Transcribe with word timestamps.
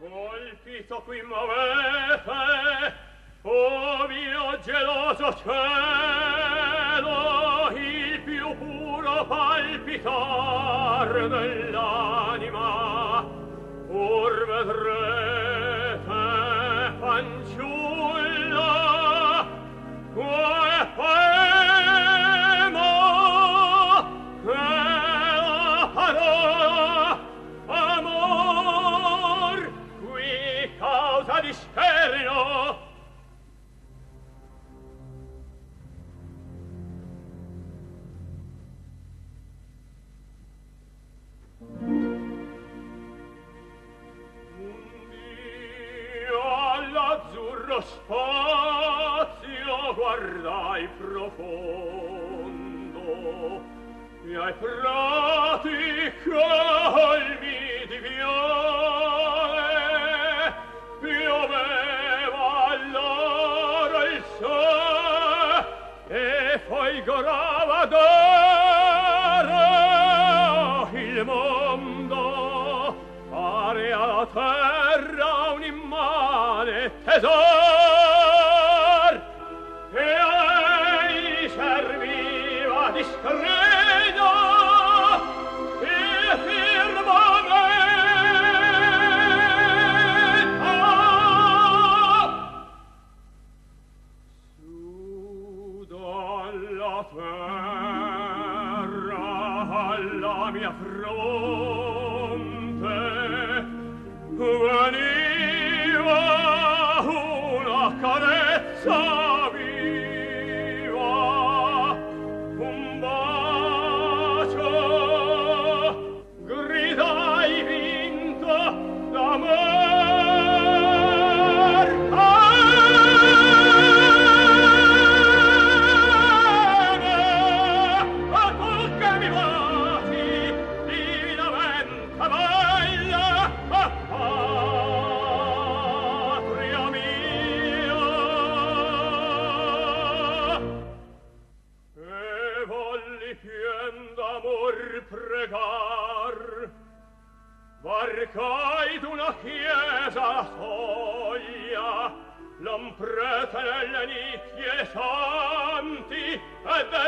Volpito 0.00 1.02
qui 1.04 1.20
m'avete, 1.22 2.94
o 3.42 4.06
mio 4.06 4.58
geloso 4.64 5.34
cielo, 5.42 7.16
il 7.76 8.20
più 8.20 8.56
puro 8.58 9.26
palpitar 9.26 11.28
dell'anima, 11.28 13.24
pur 13.88 14.46
vedrete 14.46 16.06
fanciullo 17.00 17.87
miei 54.38 54.52
prati 54.52 56.12
colmi 56.24 57.86
di 57.88 57.98
viole 57.98 58.54
pioveva 61.00 62.46
allora 62.68 64.04
il 64.04 64.22
sole 64.38 65.66
e 66.08 66.60
folgorava 66.68 67.84
d'oro 67.86 68.16
il 70.98 71.24
mondo 71.24 72.96
pare 73.30 73.92
alla 73.92 74.26
terra 74.32 75.50
un 75.50 75.62
immane 75.64 76.92
tesoro. 77.04 77.47
la 100.28 100.50
mia 100.50 100.72
fronte. 100.80 101.18
Venite 104.38 105.17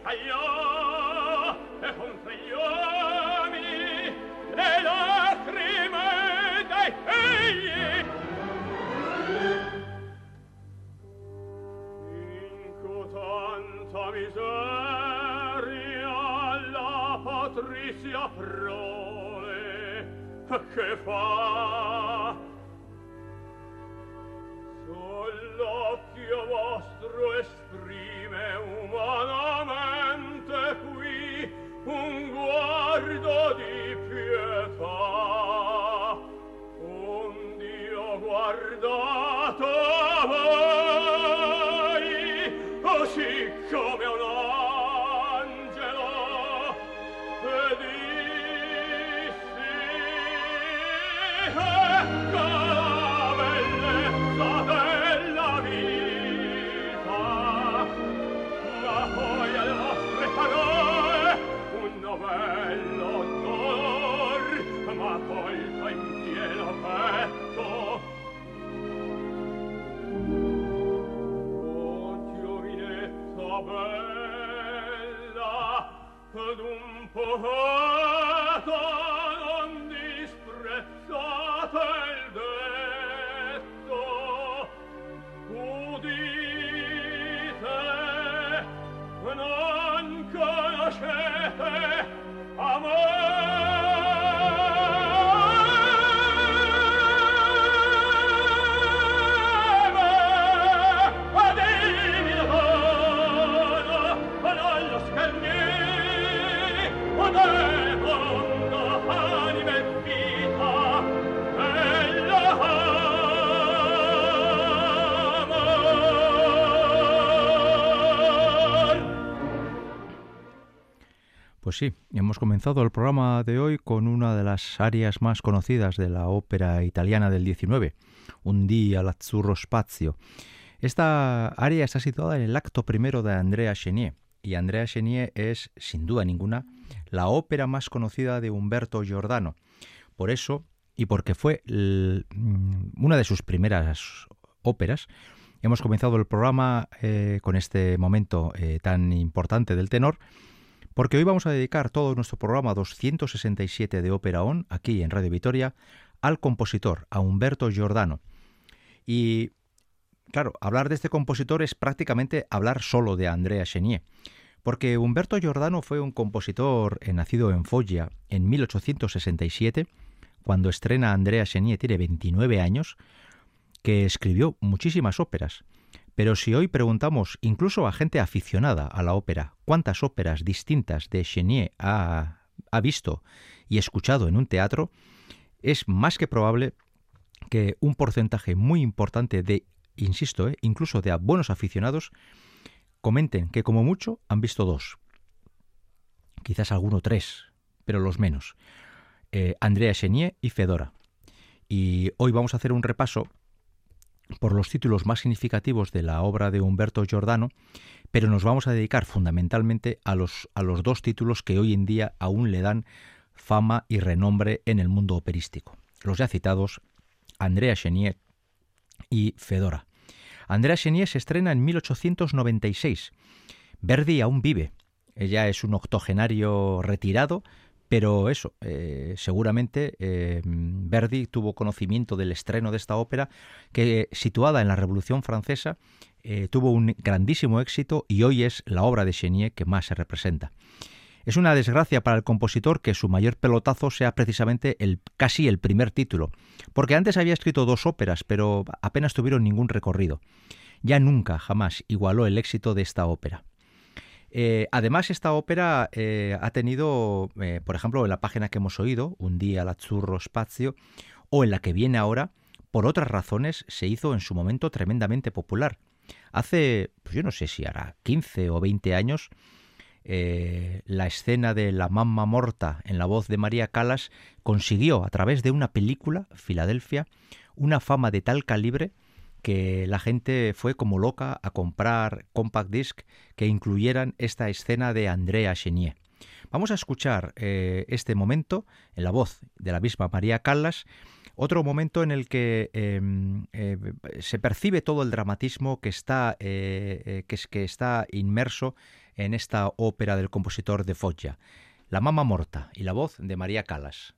scagliò 0.00 1.56
e 1.80 1.94
contro 1.96 2.30
gli 2.30 2.50
uomini 2.50 4.14
le 4.54 4.82
lacrime 4.82 6.08
dei 6.68 6.92
figli. 7.06 7.84
In 12.16 12.72
tanta 13.12 14.04
miseria 14.10 14.48
la 16.70 17.20
patrizia 17.22 18.22
prole 18.28 19.58
che 20.74 20.96
fa? 21.04 22.36
Sull'occhio 24.86 26.38
vostro 26.46 27.38
esprime 27.38 27.99
oh. 77.32 77.99
Pues 121.70 121.78
sí, 121.78 121.92
hemos 122.12 122.40
comenzado 122.40 122.82
el 122.82 122.90
programa 122.90 123.44
de 123.44 123.60
hoy 123.60 123.78
con 123.78 124.08
una 124.08 124.34
de 124.34 124.42
las 124.42 124.80
áreas 124.80 125.22
más 125.22 125.40
conocidas 125.40 125.94
de 125.94 126.08
la 126.08 126.26
ópera 126.26 126.82
italiana 126.82 127.30
del 127.30 127.44
19, 127.44 127.94
Un 128.42 128.66
día 128.66 129.04
l'azzurro 129.04 129.54
spazio. 129.54 130.16
Esta 130.80 131.46
área 131.46 131.84
está 131.84 132.00
situada 132.00 132.34
en 132.34 132.42
el 132.42 132.56
acto 132.56 132.84
primero 132.84 133.22
de 133.22 133.34
Andrea 133.34 133.72
Chenier, 133.74 134.14
y 134.42 134.54
Andrea 134.56 134.84
Chenier 134.84 135.30
es, 135.36 135.70
sin 135.76 136.06
duda 136.06 136.24
ninguna, 136.24 136.66
la 137.08 137.28
ópera 137.28 137.68
más 137.68 137.88
conocida 137.88 138.40
de 138.40 138.50
Humberto 138.50 139.04
Giordano. 139.04 139.54
Por 140.16 140.32
eso, 140.32 140.64
y 140.96 141.06
porque 141.06 141.36
fue 141.36 141.62
una 141.68 143.16
de 143.16 143.22
sus 143.22 143.42
primeras 143.42 144.26
óperas, 144.62 145.06
hemos 145.62 145.82
comenzado 145.82 146.16
el 146.16 146.26
programa 146.26 146.88
eh, 147.00 147.38
con 147.42 147.54
este 147.54 147.96
momento 147.96 148.52
eh, 148.56 148.80
tan 148.82 149.12
importante 149.12 149.76
del 149.76 149.88
tenor, 149.88 150.18
porque 150.94 151.16
hoy 151.16 151.24
vamos 151.24 151.46
a 151.46 151.50
dedicar 151.50 151.90
todo 151.90 152.14
nuestro 152.14 152.38
programa 152.38 152.74
267 152.74 154.02
de 154.02 154.10
Ópera 154.10 154.42
On, 154.42 154.66
aquí 154.68 155.02
en 155.02 155.10
Radio 155.10 155.30
Vitoria, 155.30 155.74
al 156.20 156.40
compositor, 156.40 157.06
a 157.10 157.20
Humberto 157.20 157.70
Giordano. 157.70 158.20
Y 159.06 159.50
claro, 160.32 160.52
hablar 160.60 160.88
de 160.88 160.96
este 160.96 161.08
compositor 161.08 161.62
es 161.62 161.74
prácticamente 161.74 162.46
hablar 162.50 162.82
solo 162.82 163.16
de 163.16 163.28
Andrea 163.28 163.64
Chenier, 163.64 164.02
porque 164.62 164.98
Humberto 164.98 165.38
Giordano 165.38 165.82
fue 165.82 166.00
un 166.00 166.12
compositor 166.12 166.98
eh, 167.02 167.12
nacido 167.12 167.50
en 167.50 167.64
Foggia 167.64 168.10
en 168.28 168.48
1867, 168.48 169.86
cuando 170.42 170.68
estrena 170.68 171.12
Andrea 171.12 171.44
Chenier 171.44 171.78
tiene 171.78 171.98
29 171.98 172.60
años, 172.60 172.96
que 173.82 174.04
escribió 174.04 174.56
muchísimas 174.60 175.20
óperas. 175.20 175.64
Pero 176.20 176.36
si 176.36 176.52
hoy 176.52 176.68
preguntamos 176.68 177.38
incluso 177.40 177.86
a 177.86 177.92
gente 177.92 178.20
aficionada 178.20 178.86
a 178.86 179.02
la 179.02 179.14
ópera 179.14 179.56
cuántas 179.64 180.02
óperas 180.02 180.44
distintas 180.44 181.08
de 181.08 181.24
Chenier 181.24 181.72
ha, 181.78 182.42
ha 182.70 182.80
visto 182.82 183.24
y 183.70 183.78
escuchado 183.78 184.28
en 184.28 184.36
un 184.36 184.46
teatro, 184.46 184.90
es 185.62 185.88
más 185.88 186.18
que 186.18 186.28
probable 186.28 186.74
que 187.48 187.78
un 187.80 187.94
porcentaje 187.94 188.54
muy 188.54 188.82
importante 188.82 189.42
de, 189.42 189.64
insisto, 189.96 190.50
eh, 190.50 190.56
incluso 190.60 191.00
de 191.00 191.16
buenos 191.16 191.48
aficionados, 191.48 192.10
comenten 193.00 193.48
que 193.48 193.62
como 193.62 193.82
mucho 193.82 194.20
han 194.28 194.42
visto 194.42 194.66
dos, 194.66 194.98
quizás 196.42 196.70
alguno 196.70 197.00
tres, 197.00 197.46
pero 197.86 197.98
los 197.98 198.18
menos, 198.18 198.56
eh, 199.32 199.54
Andrea 199.58 199.94
Chenier 199.94 200.36
y 200.42 200.50
Fedora. 200.50 200.92
Y 201.66 202.12
hoy 202.18 202.30
vamos 202.30 202.52
a 202.52 202.58
hacer 202.58 202.72
un 202.72 202.82
repaso 202.82 203.26
por 204.38 204.52
los 204.54 204.68
títulos 204.68 205.06
más 205.06 205.20
significativos 205.20 205.92
de 205.92 206.02
la 206.02 206.22
obra 206.22 206.50
de 206.50 206.60
Humberto 206.60 207.04
Giordano, 207.04 207.48
pero 208.10 208.28
nos 208.28 208.44
vamos 208.44 208.66
a 208.66 208.72
dedicar 208.72 209.04
fundamentalmente 209.04 209.98
a 210.04 210.14
los, 210.14 210.48
a 210.54 210.62
los 210.62 210.82
dos 210.82 211.02
títulos 211.02 211.42
que 211.42 211.58
hoy 211.58 211.72
en 211.72 211.86
día 211.86 212.14
aún 212.18 212.50
le 212.50 212.60
dan 212.60 212.84
fama 213.34 213.86
y 213.88 213.98
renombre 213.98 214.62
en 214.66 214.78
el 214.78 214.88
mundo 214.88 215.16
operístico. 215.16 215.76
Los 216.02 216.18
ya 216.18 216.28
citados 216.28 216.80
Andrea 217.38 217.74
Chenier 217.74 218.18
y 219.08 219.34
Fedora. 219.36 219.86
Andrea 220.46 220.76
Chenier 220.76 221.08
se 221.08 221.18
estrena 221.18 221.52
en 221.52 221.64
1896. 221.64 223.12
Verdi 223.80 224.20
aún 224.20 224.42
vive. 224.42 224.72
Ella 225.14 225.48
es 225.48 225.64
un 225.64 225.74
octogenario 225.74 226.82
retirado, 226.82 227.42
pero 227.90 228.30
eso, 228.30 228.54
eh, 228.60 229.14
seguramente 229.16 229.96
eh, 229.98 230.42
Verdi 230.44 231.26
tuvo 231.26 231.56
conocimiento 231.56 232.14
del 232.14 232.30
estreno 232.30 232.70
de 232.70 232.76
esta 232.76 232.94
ópera, 232.94 233.30
que 233.72 234.08
situada 234.12 234.60
en 234.60 234.68
la 234.68 234.76
Revolución 234.76 235.24
Francesa, 235.24 235.76
eh, 236.22 236.46
tuvo 236.46 236.70
un 236.70 236.94
grandísimo 236.98 237.60
éxito 237.60 238.06
y 238.06 238.22
hoy 238.22 238.44
es 238.44 238.62
la 238.64 238.84
obra 238.84 239.04
de 239.04 239.12
Chenier 239.12 239.50
que 239.50 239.64
más 239.64 239.86
se 239.86 239.96
representa. 239.96 240.52
Es 241.24 241.36
una 241.36 241.52
desgracia 241.52 242.00
para 242.00 242.16
el 242.16 242.22
compositor 242.22 242.80
que 242.80 242.94
su 242.94 243.08
mayor 243.08 243.36
pelotazo 243.36 243.90
sea 243.90 244.14
precisamente 244.14 244.76
el 244.78 245.00
casi 245.16 245.48
el 245.48 245.58
primer 245.58 245.90
título, 245.90 246.30
porque 246.72 246.94
antes 246.94 247.16
había 247.16 247.32
escrito 247.32 247.66
dos 247.66 247.86
óperas, 247.86 248.22
pero 248.22 248.66
apenas 248.82 249.14
tuvieron 249.14 249.42
ningún 249.42 249.68
recorrido. 249.68 250.20
Ya 250.82 251.00
nunca, 251.00 251.40
jamás 251.40 251.84
igualó 251.88 252.28
el 252.28 252.38
éxito 252.38 252.74
de 252.74 252.82
esta 252.82 253.06
ópera. 253.06 253.42
Eh, 254.30 254.68
además, 254.70 255.10
esta 255.10 255.32
ópera 255.32 255.88
eh, 255.92 256.38
ha 256.40 256.50
tenido, 256.50 257.30
eh, 257.40 257.60
por 257.64 257.74
ejemplo, 257.74 258.04
en 258.04 258.10
la 258.10 258.20
página 258.20 258.48
que 258.48 258.58
hemos 258.58 258.78
oído, 258.78 259.16
Un 259.18 259.38
día 259.38 259.64
l'azzurro 259.64 260.20
spazio, 260.20 260.76
o 261.30 261.44
en 261.44 261.50
la 261.50 261.58
que 261.58 261.72
viene 261.72 261.98
ahora, 261.98 262.30
por 262.70 262.86
otras 262.86 263.08
razones, 263.08 263.64
se 263.68 263.86
hizo 263.86 264.14
en 264.14 264.20
su 264.20 264.34
momento 264.34 264.70
tremendamente 264.70 265.32
popular. 265.32 265.78
Hace, 266.32 266.92
pues 267.02 267.16
yo 267.16 267.22
no 267.22 267.32
sé 267.32 267.48
si 267.48 267.64
hará 267.64 267.96
15 268.04 268.50
o 268.50 268.60
20 268.60 268.94
años, 268.94 269.30
la 270.02 271.06
escena 271.06 271.54
de 271.54 271.72
la 271.72 271.88
mamma 271.88 272.26
morta 272.26 272.80
en 272.84 272.98
la 272.98 273.06
voz 273.06 273.28
de 273.28 273.36
María 273.36 273.68
Calas 273.68 274.10
consiguió, 274.42 275.04
a 275.04 275.10
través 275.10 275.42
de 275.42 275.50
una 275.50 275.72
película, 275.72 276.26
Filadelfia, 276.34 277.06
una 277.54 277.80
fama 277.80 278.10
de 278.10 278.22
tal 278.22 278.44
calibre 278.44 278.92
que 279.40 279.86
la 279.86 279.98
gente 279.98 280.52
fue 280.54 280.74
como 280.74 280.98
loca 280.98 281.40
a 281.42 281.50
comprar 281.50 282.26
compact 282.32 282.70
disc 282.70 283.00
que 283.36 283.46
incluyeran 283.46 284.14
esta 284.18 284.48
escena 284.48 284.92
de 284.92 285.08
Andrea 285.08 285.54
Chenier. 285.54 285.96
Vamos 286.50 286.70
a 286.70 286.74
escuchar 286.74 287.32
eh, 287.36 287.84
este 287.88 288.14
momento 288.14 288.66
en 288.96 289.04
la 289.04 289.10
voz 289.10 289.40
de 289.58 289.72
la 289.72 289.80
misma 289.80 290.08
María 290.08 290.40
Callas, 290.40 290.84
otro 291.36 291.62
momento 291.62 292.02
en 292.02 292.10
el 292.10 292.28
que 292.28 292.70
em, 292.72 293.46
eh, 293.52 293.78
se 294.18 294.38
percibe 294.38 294.82
todo 294.82 295.02
el 295.02 295.10
dramatismo 295.10 295.80
que 295.80 295.88
está, 295.88 296.36
eh, 296.40 297.24
que, 297.26 297.38
que 297.48 297.64
está 297.64 298.06
inmerso 298.10 298.74
en 299.14 299.32
esta 299.34 299.72
ópera 299.76 300.16
del 300.16 300.30
compositor 300.30 300.84
de 300.84 300.94
Foggia, 300.94 301.38
La 301.88 302.00
Mama 302.00 302.24
Morta 302.24 302.70
y 302.74 302.82
la 302.82 302.92
voz 302.92 303.16
de 303.18 303.36
María 303.36 303.62
Callas. 303.62 304.14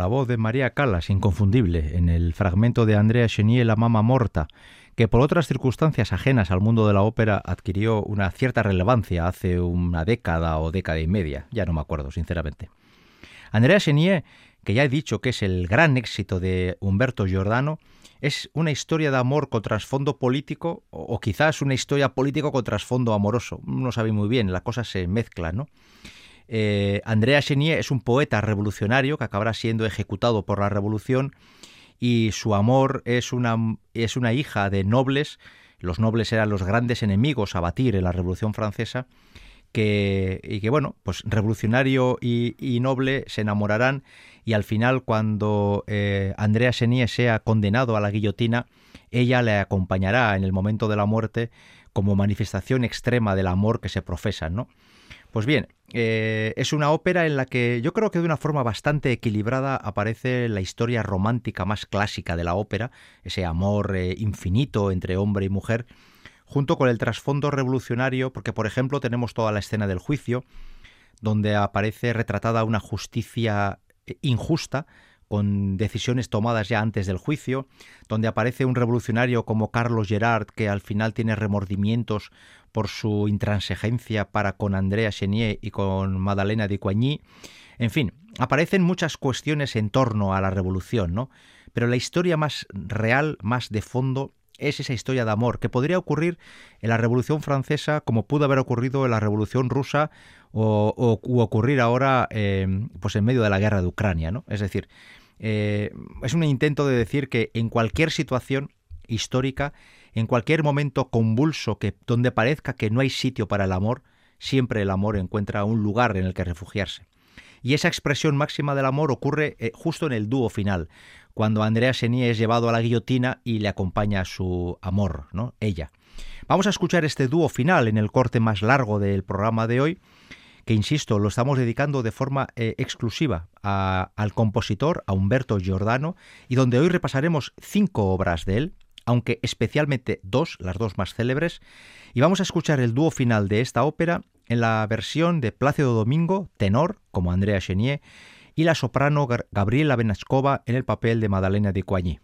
La 0.00 0.06
voz 0.06 0.26
de 0.26 0.38
María 0.38 0.70
Callas, 0.70 1.10
inconfundible, 1.10 1.98
en 1.98 2.08
el 2.08 2.32
fragmento 2.32 2.86
de 2.86 2.96
Andrea 2.96 3.28
Chenier 3.28 3.66
La 3.66 3.76
Mama 3.76 4.00
Morta, 4.00 4.48
que 4.96 5.08
por 5.08 5.20
otras 5.20 5.46
circunstancias 5.46 6.14
ajenas 6.14 6.50
al 6.50 6.62
mundo 6.62 6.88
de 6.88 6.94
la 6.94 7.02
ópera 7.02 7.36
adquirió 7.44 8.02
una 8.02 8.30
cierta 8.30 8.62
relevancia 8.62 9.28
hace 9.28 9.60
una 9.60 10.06
década 10.06 10.58
o 10.58 10.70
década 10.70 11.00
y 11.00 11.06
media, 11.06 11.48
ya 11.50 11.66
no 11.66 11.74
me 11.74 11.82
acuerdo, 11.82 12.10
sinceramente. 12.10 12.70
Andrea 13.52 13.78
Chenier, 13.78 14.24
que 14.64 14.72
ya 14.72 14.84
he 14.84 14.88
dicho 14.88 15.20
que 15.20 15.28
es 15.28 15.42
el 15.42 15.66
gran 15.66 15.98
éxito 15.98 16.40
de 16.40 16.78
Humberto 16.80 17.26
Giordano, 17.26 17.78
es 18.22 18.48
una 18.54 18.70
historia 18.70 19.10
de 19.10 19.18
amor 19.18 19.50
con 19.50 19.60
trasfondo 19.60 20.16
político 20.16 20.82
o 20.88 21.20
quizás 21.20 21.60
una 21.60 21.74
historia 21.74 22.14
político 22.14 22.52
con 22.52 22.64
trasfondo 22.64 23.12
amoroso. 23.12 23.60
No 23.66 23.92
sabe 23.92 24.12
muy 24.12 24.30
bien, 24.30 24.50
la 24.50 24.62
cosa 24.62 24.82
se 24.82 25.06
mezcla, 25.08 25.52
¿no? 25.52 25.66
Eh, 26.52 27.00
Andrea 27.04 27.40
Chenier 27.40 27.78
es 27.78 27.92
un 27.92 28.00
poeta 28.00 28.40
revolucionario 28.40 29.16
que 29.16 29.22
acabará 29.22 29.54
siendo 29.54 29.86
ejecutado 29.86 30.44
por 30.44 30.58
la 30.58 30.68
revolución 30.68 31.32
y 32.00 32.30
su 32.32 32.56
amor 32.56 33.02
es 33.04 33.32
una, 33.32 33.56
es 33.94 34.16
una 34.16 34.32
hija 34.32 34.68
de 34.68 34.82
nobles, 34.82 35.38
los 35.78 36.00
nobles 36.00 36.32
eran 36.32 36.50
los 36.50 36.64
grandes 36.64 37.04
enemigos 37.04 37.54
a 37.54 37.60
batir 37.60 37.94
en 37.94 38.02
la 38.02 38.10
Revolución 38.10 38.52
Francesa, 38.52 39.06
que, 39.70 40.40
y 40.42 40.60
que 40.60 40.70
bueno, 40.70 40.96
pues 41.04 41.22
revolucionario 41.24 42.18
y, 42.20 42.78
noble 42.80 43.24
se 43.28 43.42
enamorarán 43.42 44.02
y 44.44 44.54
al 44.54 44.64
final 44.64 45.04
cuando 45.04 45.84
eh, 45.86 46.34
Andrea 46.36 46.72
Chenier 46.72 47.08
sea 47.08 47.38
condenado 47.38 47.96
a 47.96 48.00
la 48.00 48.10
guillotina, 48.10 48.66
ella 49.12 49.42
le 49.42 49.56
acompañará 49.58 50.34
en 50.34 50.42
el 50.42 50.52
momento 50.52 50.88
de 50.88 50.96
la 50.96 51.06
muerte 51.06 51.52
como 51.92 52.16
manifestación 52.16 52.82
extrema 52.82 53.36
del 53.36 53.46
amor 53.46 53.80
que 53.80 53.88
se 53.88 54.02
profesa, 54.02 54.50
¿no? 54.50 54.66
Pues 55.30 55.46
bien, 55.46 55.68
eh, 55.92 56.52
es 56.56 56.72
una 56.72 56.90
ópera 56.90 57.24
en 57.26 57.36
la 57.36 57.46
que 57.46 57.80
yo 57.82 57.92
creo 57.92 58.10
que 58.10 58.18
de 58.18 58.24
una 58.24 58.36
forma 58.36 58.64
bastante 58.64 59.12
equilibrada 59.12 59.76
aparece 59.76 60.48
la 60.48 60.60
historia 60.60 61.04
romántica 61.04 61.64
más 61.64 61.86
clásica 61.86 62.36
de 62.36 62.42
la 62.42 62.54
ópera, 62.54 62.90
ese 63.22 63.44
amor 63.44 63.94
eh, 63.94 64.14
infinito 64.18 64.90
entre 64.90 65.16
hombre 65.16 65.46
y 65.46 65.48
mujer, 65.48 65.86
junto 66.46 66.76
con 66.76 66.88
el 66.88 66.98
trasfondo 66.98 67.52
revolucionario, 67.52 68.32
porque 68.32 68.52
por 68.52 68.66
ejemplo 68.66 68.98
tenemos 68.98 69.32
toda 69.32 69.52
la 69.52 69.60
escena 69.60 69.86
del 69.86 70.00
juicio, 70.00 70.44
donde 71.20 71.54
aparece 71.54 72.12
retratada 72.12 72.64
una 72.64 72.80
justicia 72.80 73.78
eh, 74.06 74.16
injusta, 74.22 74.86
con 75.30 75.76
decisiones 75.76 76.28
tomadas 76.28 76.68
ya 76.68 76.80
antes 76.80 77.06
del 77.06 77.16
juicio, 77.16 77.68
donde 78.08 78.26
aparece 78.26 78.64
un 78.64 78.74
revolucionario 78.74 79.44
como 79.44 79.70
Carlos 79.70 80.08
Gerard, 80.08 80.46
que 80.46 80.68
al 80.68 80.80
final 80.80 81.14
tiene 81.14 81.36
remordimientos 81.36 82.32
por 82.72 82.88
su 82.88 83.28
intransigencia 83.28 84.30
para 84.30 84.56
con 84.56 84.74
Andrea 84.74 85.10
Chenier 85.10 85.58
y 85.60 85.70
con 85.70 86.18
Madalena 86.20 86.68
de 86.68 86.78
Coigny. 86.78 87.20
En 87.78 87.90
fin, 87.90 88.12
aparecen 88.38 88.82
muchas 88.82 89.16
cuestiones 89.16 89.76
en 89.76 89.90
torno 89.90 90.34
a 90.34 90.40
la 90.40 90.50
revolución, 90.50 91.14
¿no? 91.14 91.30
Pero 91.72 91.86
la 91.86 91.96
historia 91.96 92.36
más 92.36 92.66
real, 92.70 93.38
más 93.42 93.70
de 93.70 93.82
fondo, 93.82 94.34
es 94.58 94.78
esa 94.78 94.92
historia 94.92 95.24
de 95.24 95.30
amor 95.30 95.58
que 95.58 95.68
podría 95.68 95.98
ocurrir 95.98 96.38
en 96.80 96.90
la 96.90 96.98
Revolución 96.98 97.42
Francesa 97.42 98.02
como 98.02 98.26
pudo 98.26 98.44
haber 98.44 98.58
ocurrido 98.58 99.04
en 99.04 99.10
la 99.10 99.20
Revolución 99.20 99.70
Rusa 99.70 100.10
o, 100.52 100.94
ocurrir 101.22 101.80
ahora 101.80 102.28
eh, 102.30 102.66
pues 103.00 103.16
en 103.16 103.24
medio 103.24 103.42
de 103.42 103.50
la 103.50 103.58
guerra 103.58 103.80
de 103.80 103.88
Ucrania, 103.88 104.30
¿no? 104.30 104.44
Es 104.48 104.60
decir, 104.60 104.88
eh, 105.38 105.92
es 106.22 106.34
un 106.34 106.44
intento 106.44 106.86
de 106.86 106.96
decir 106.96 107.28
que 107.28 107.50
en 107.54 107.70
cualquier 107.70 108.10
situación 108.10 108.70
histórica 109.06 109.72
en 110.14 110.26
cualquier 110.26 110.62
momento 110.62 111.10
convulso 111.10 111.78
que 111.78 111.94
donde 112.06 112.32
parezca 112.32 112.74
que 112.74 112.90
no 112.90 113.00
hay 113.00 113.10
sitio 113.10 113.48
para 113.48 113.64
el 113.64 113.72
amor, 113.72 114.02
siempre 114.38 114.82
el 114.82 114.90
amor 114.90 115.16
encuentra 115.16 115.64
un 115.64 115.82
lugar 115.82 116.16
en 116.16 116.26
el 116.26 116.34
que 116.34 116.44
refugiarse. 116.44 117.06
Y 117.62 117.74
esa 117.74 117.88
expresión 117.88 118.36
máxima 118.36 118.74
del 118.74 118.86
amor 118.86 119.12
ocurre 119.12 119.56
eh, 119.58 119.70
justo 119.74 120.06
en 120.06 120.12
el 120.12 120.28
dúo 120.28 120.48
final, 120.48 120.88
cuando 121.34 121.62
Andrea 121.62 121.92
Senier 121.92 122.30
es 122.30 122.38
llevado 122.38 122.68
a 122.68 122.72
la 122.72 122.80
guillotina 122.80 123.40
y 123.44 123.58
le 123.58 123.68
acompaña 123.68 124.24
su 124.24 124.78
amor, 124.80 125.26
¿no? 125.32 125.54
Ella. 125.60 125.90
Vamos 126.48 126.66
a 126.66 126.70
escuchar 126.70 127.04
este 127.04 127.28
dúo 127.28 127.48
final 127.48 127.86
en 127.86 127.96
el 127.96 128.10
corte 128.10 128.40
más 128.40 128.62
largo 128.62 128.98
del 128.98 129.22
programa 129.22 129.66
de 129.66 129.80
hoy, 129.80 130.00
que 130.64 130.74
insisto, 130.74 131.18
lo 131.18 131.28
estamos 131.28 131.58
dedicando 131.58 132.02
de 132.02 132.12
forma 132.12 132.48
eh, 132.56 132.74
exclusiva 132.78 133.48
al 133.62 134.34
compositor, 134.34 135.04
a 135.06 135.12
Humberto 135.12 135.58
Giordano, 135.58 136.16
y 136.48 136.54
donde 136.54 136.78
hoy 136.78 136.88
repasaremos 136.88 137.52
cinco 137.60 138.06
obras 138.12 138.44
de 138.44 138.56
él, 138.56 138.74
aunque 139.10 139.40
especialmente 139.42 140.20
dos, 140.22 140.56
las 140.60 140.78
dos 140.78 140.96
más 140.96 141.14
célebres, 141.14 141.60
y 142.14 142.20
vamos 142.20 142.38
a 142.38 142.44
escuchar 142.44 142.78
el 142.78 142.94
dúo 142.94 143.10
final 143.10 143.48
de 143.48 143.60
esta 143.60 143.82
ópera 143.82 144.22
en 144.46 144.60
la 144.60 144.86
versión 144.88 145.40
de 145.40 145.50
Plácido 145.50 145.94
Domingo, 145.94 146.48
tenor, 146.56 147.00
como 147.10 147.32
Andrea 147.32 147.58
Chenier, 147.58 148.02
y 148.54 148.62
la 148.62 148.76
soprano 148.76 149.26
Gabriela 149.50 149.96
Benascova 149.96 150.62
en 150.64 150.76
el 150.76 150.84
papel 150.84 151.18
de 151.20 151.28
Madalena 151.28 151.72
de 151.72 151.82
Coigny. 151.82 152.20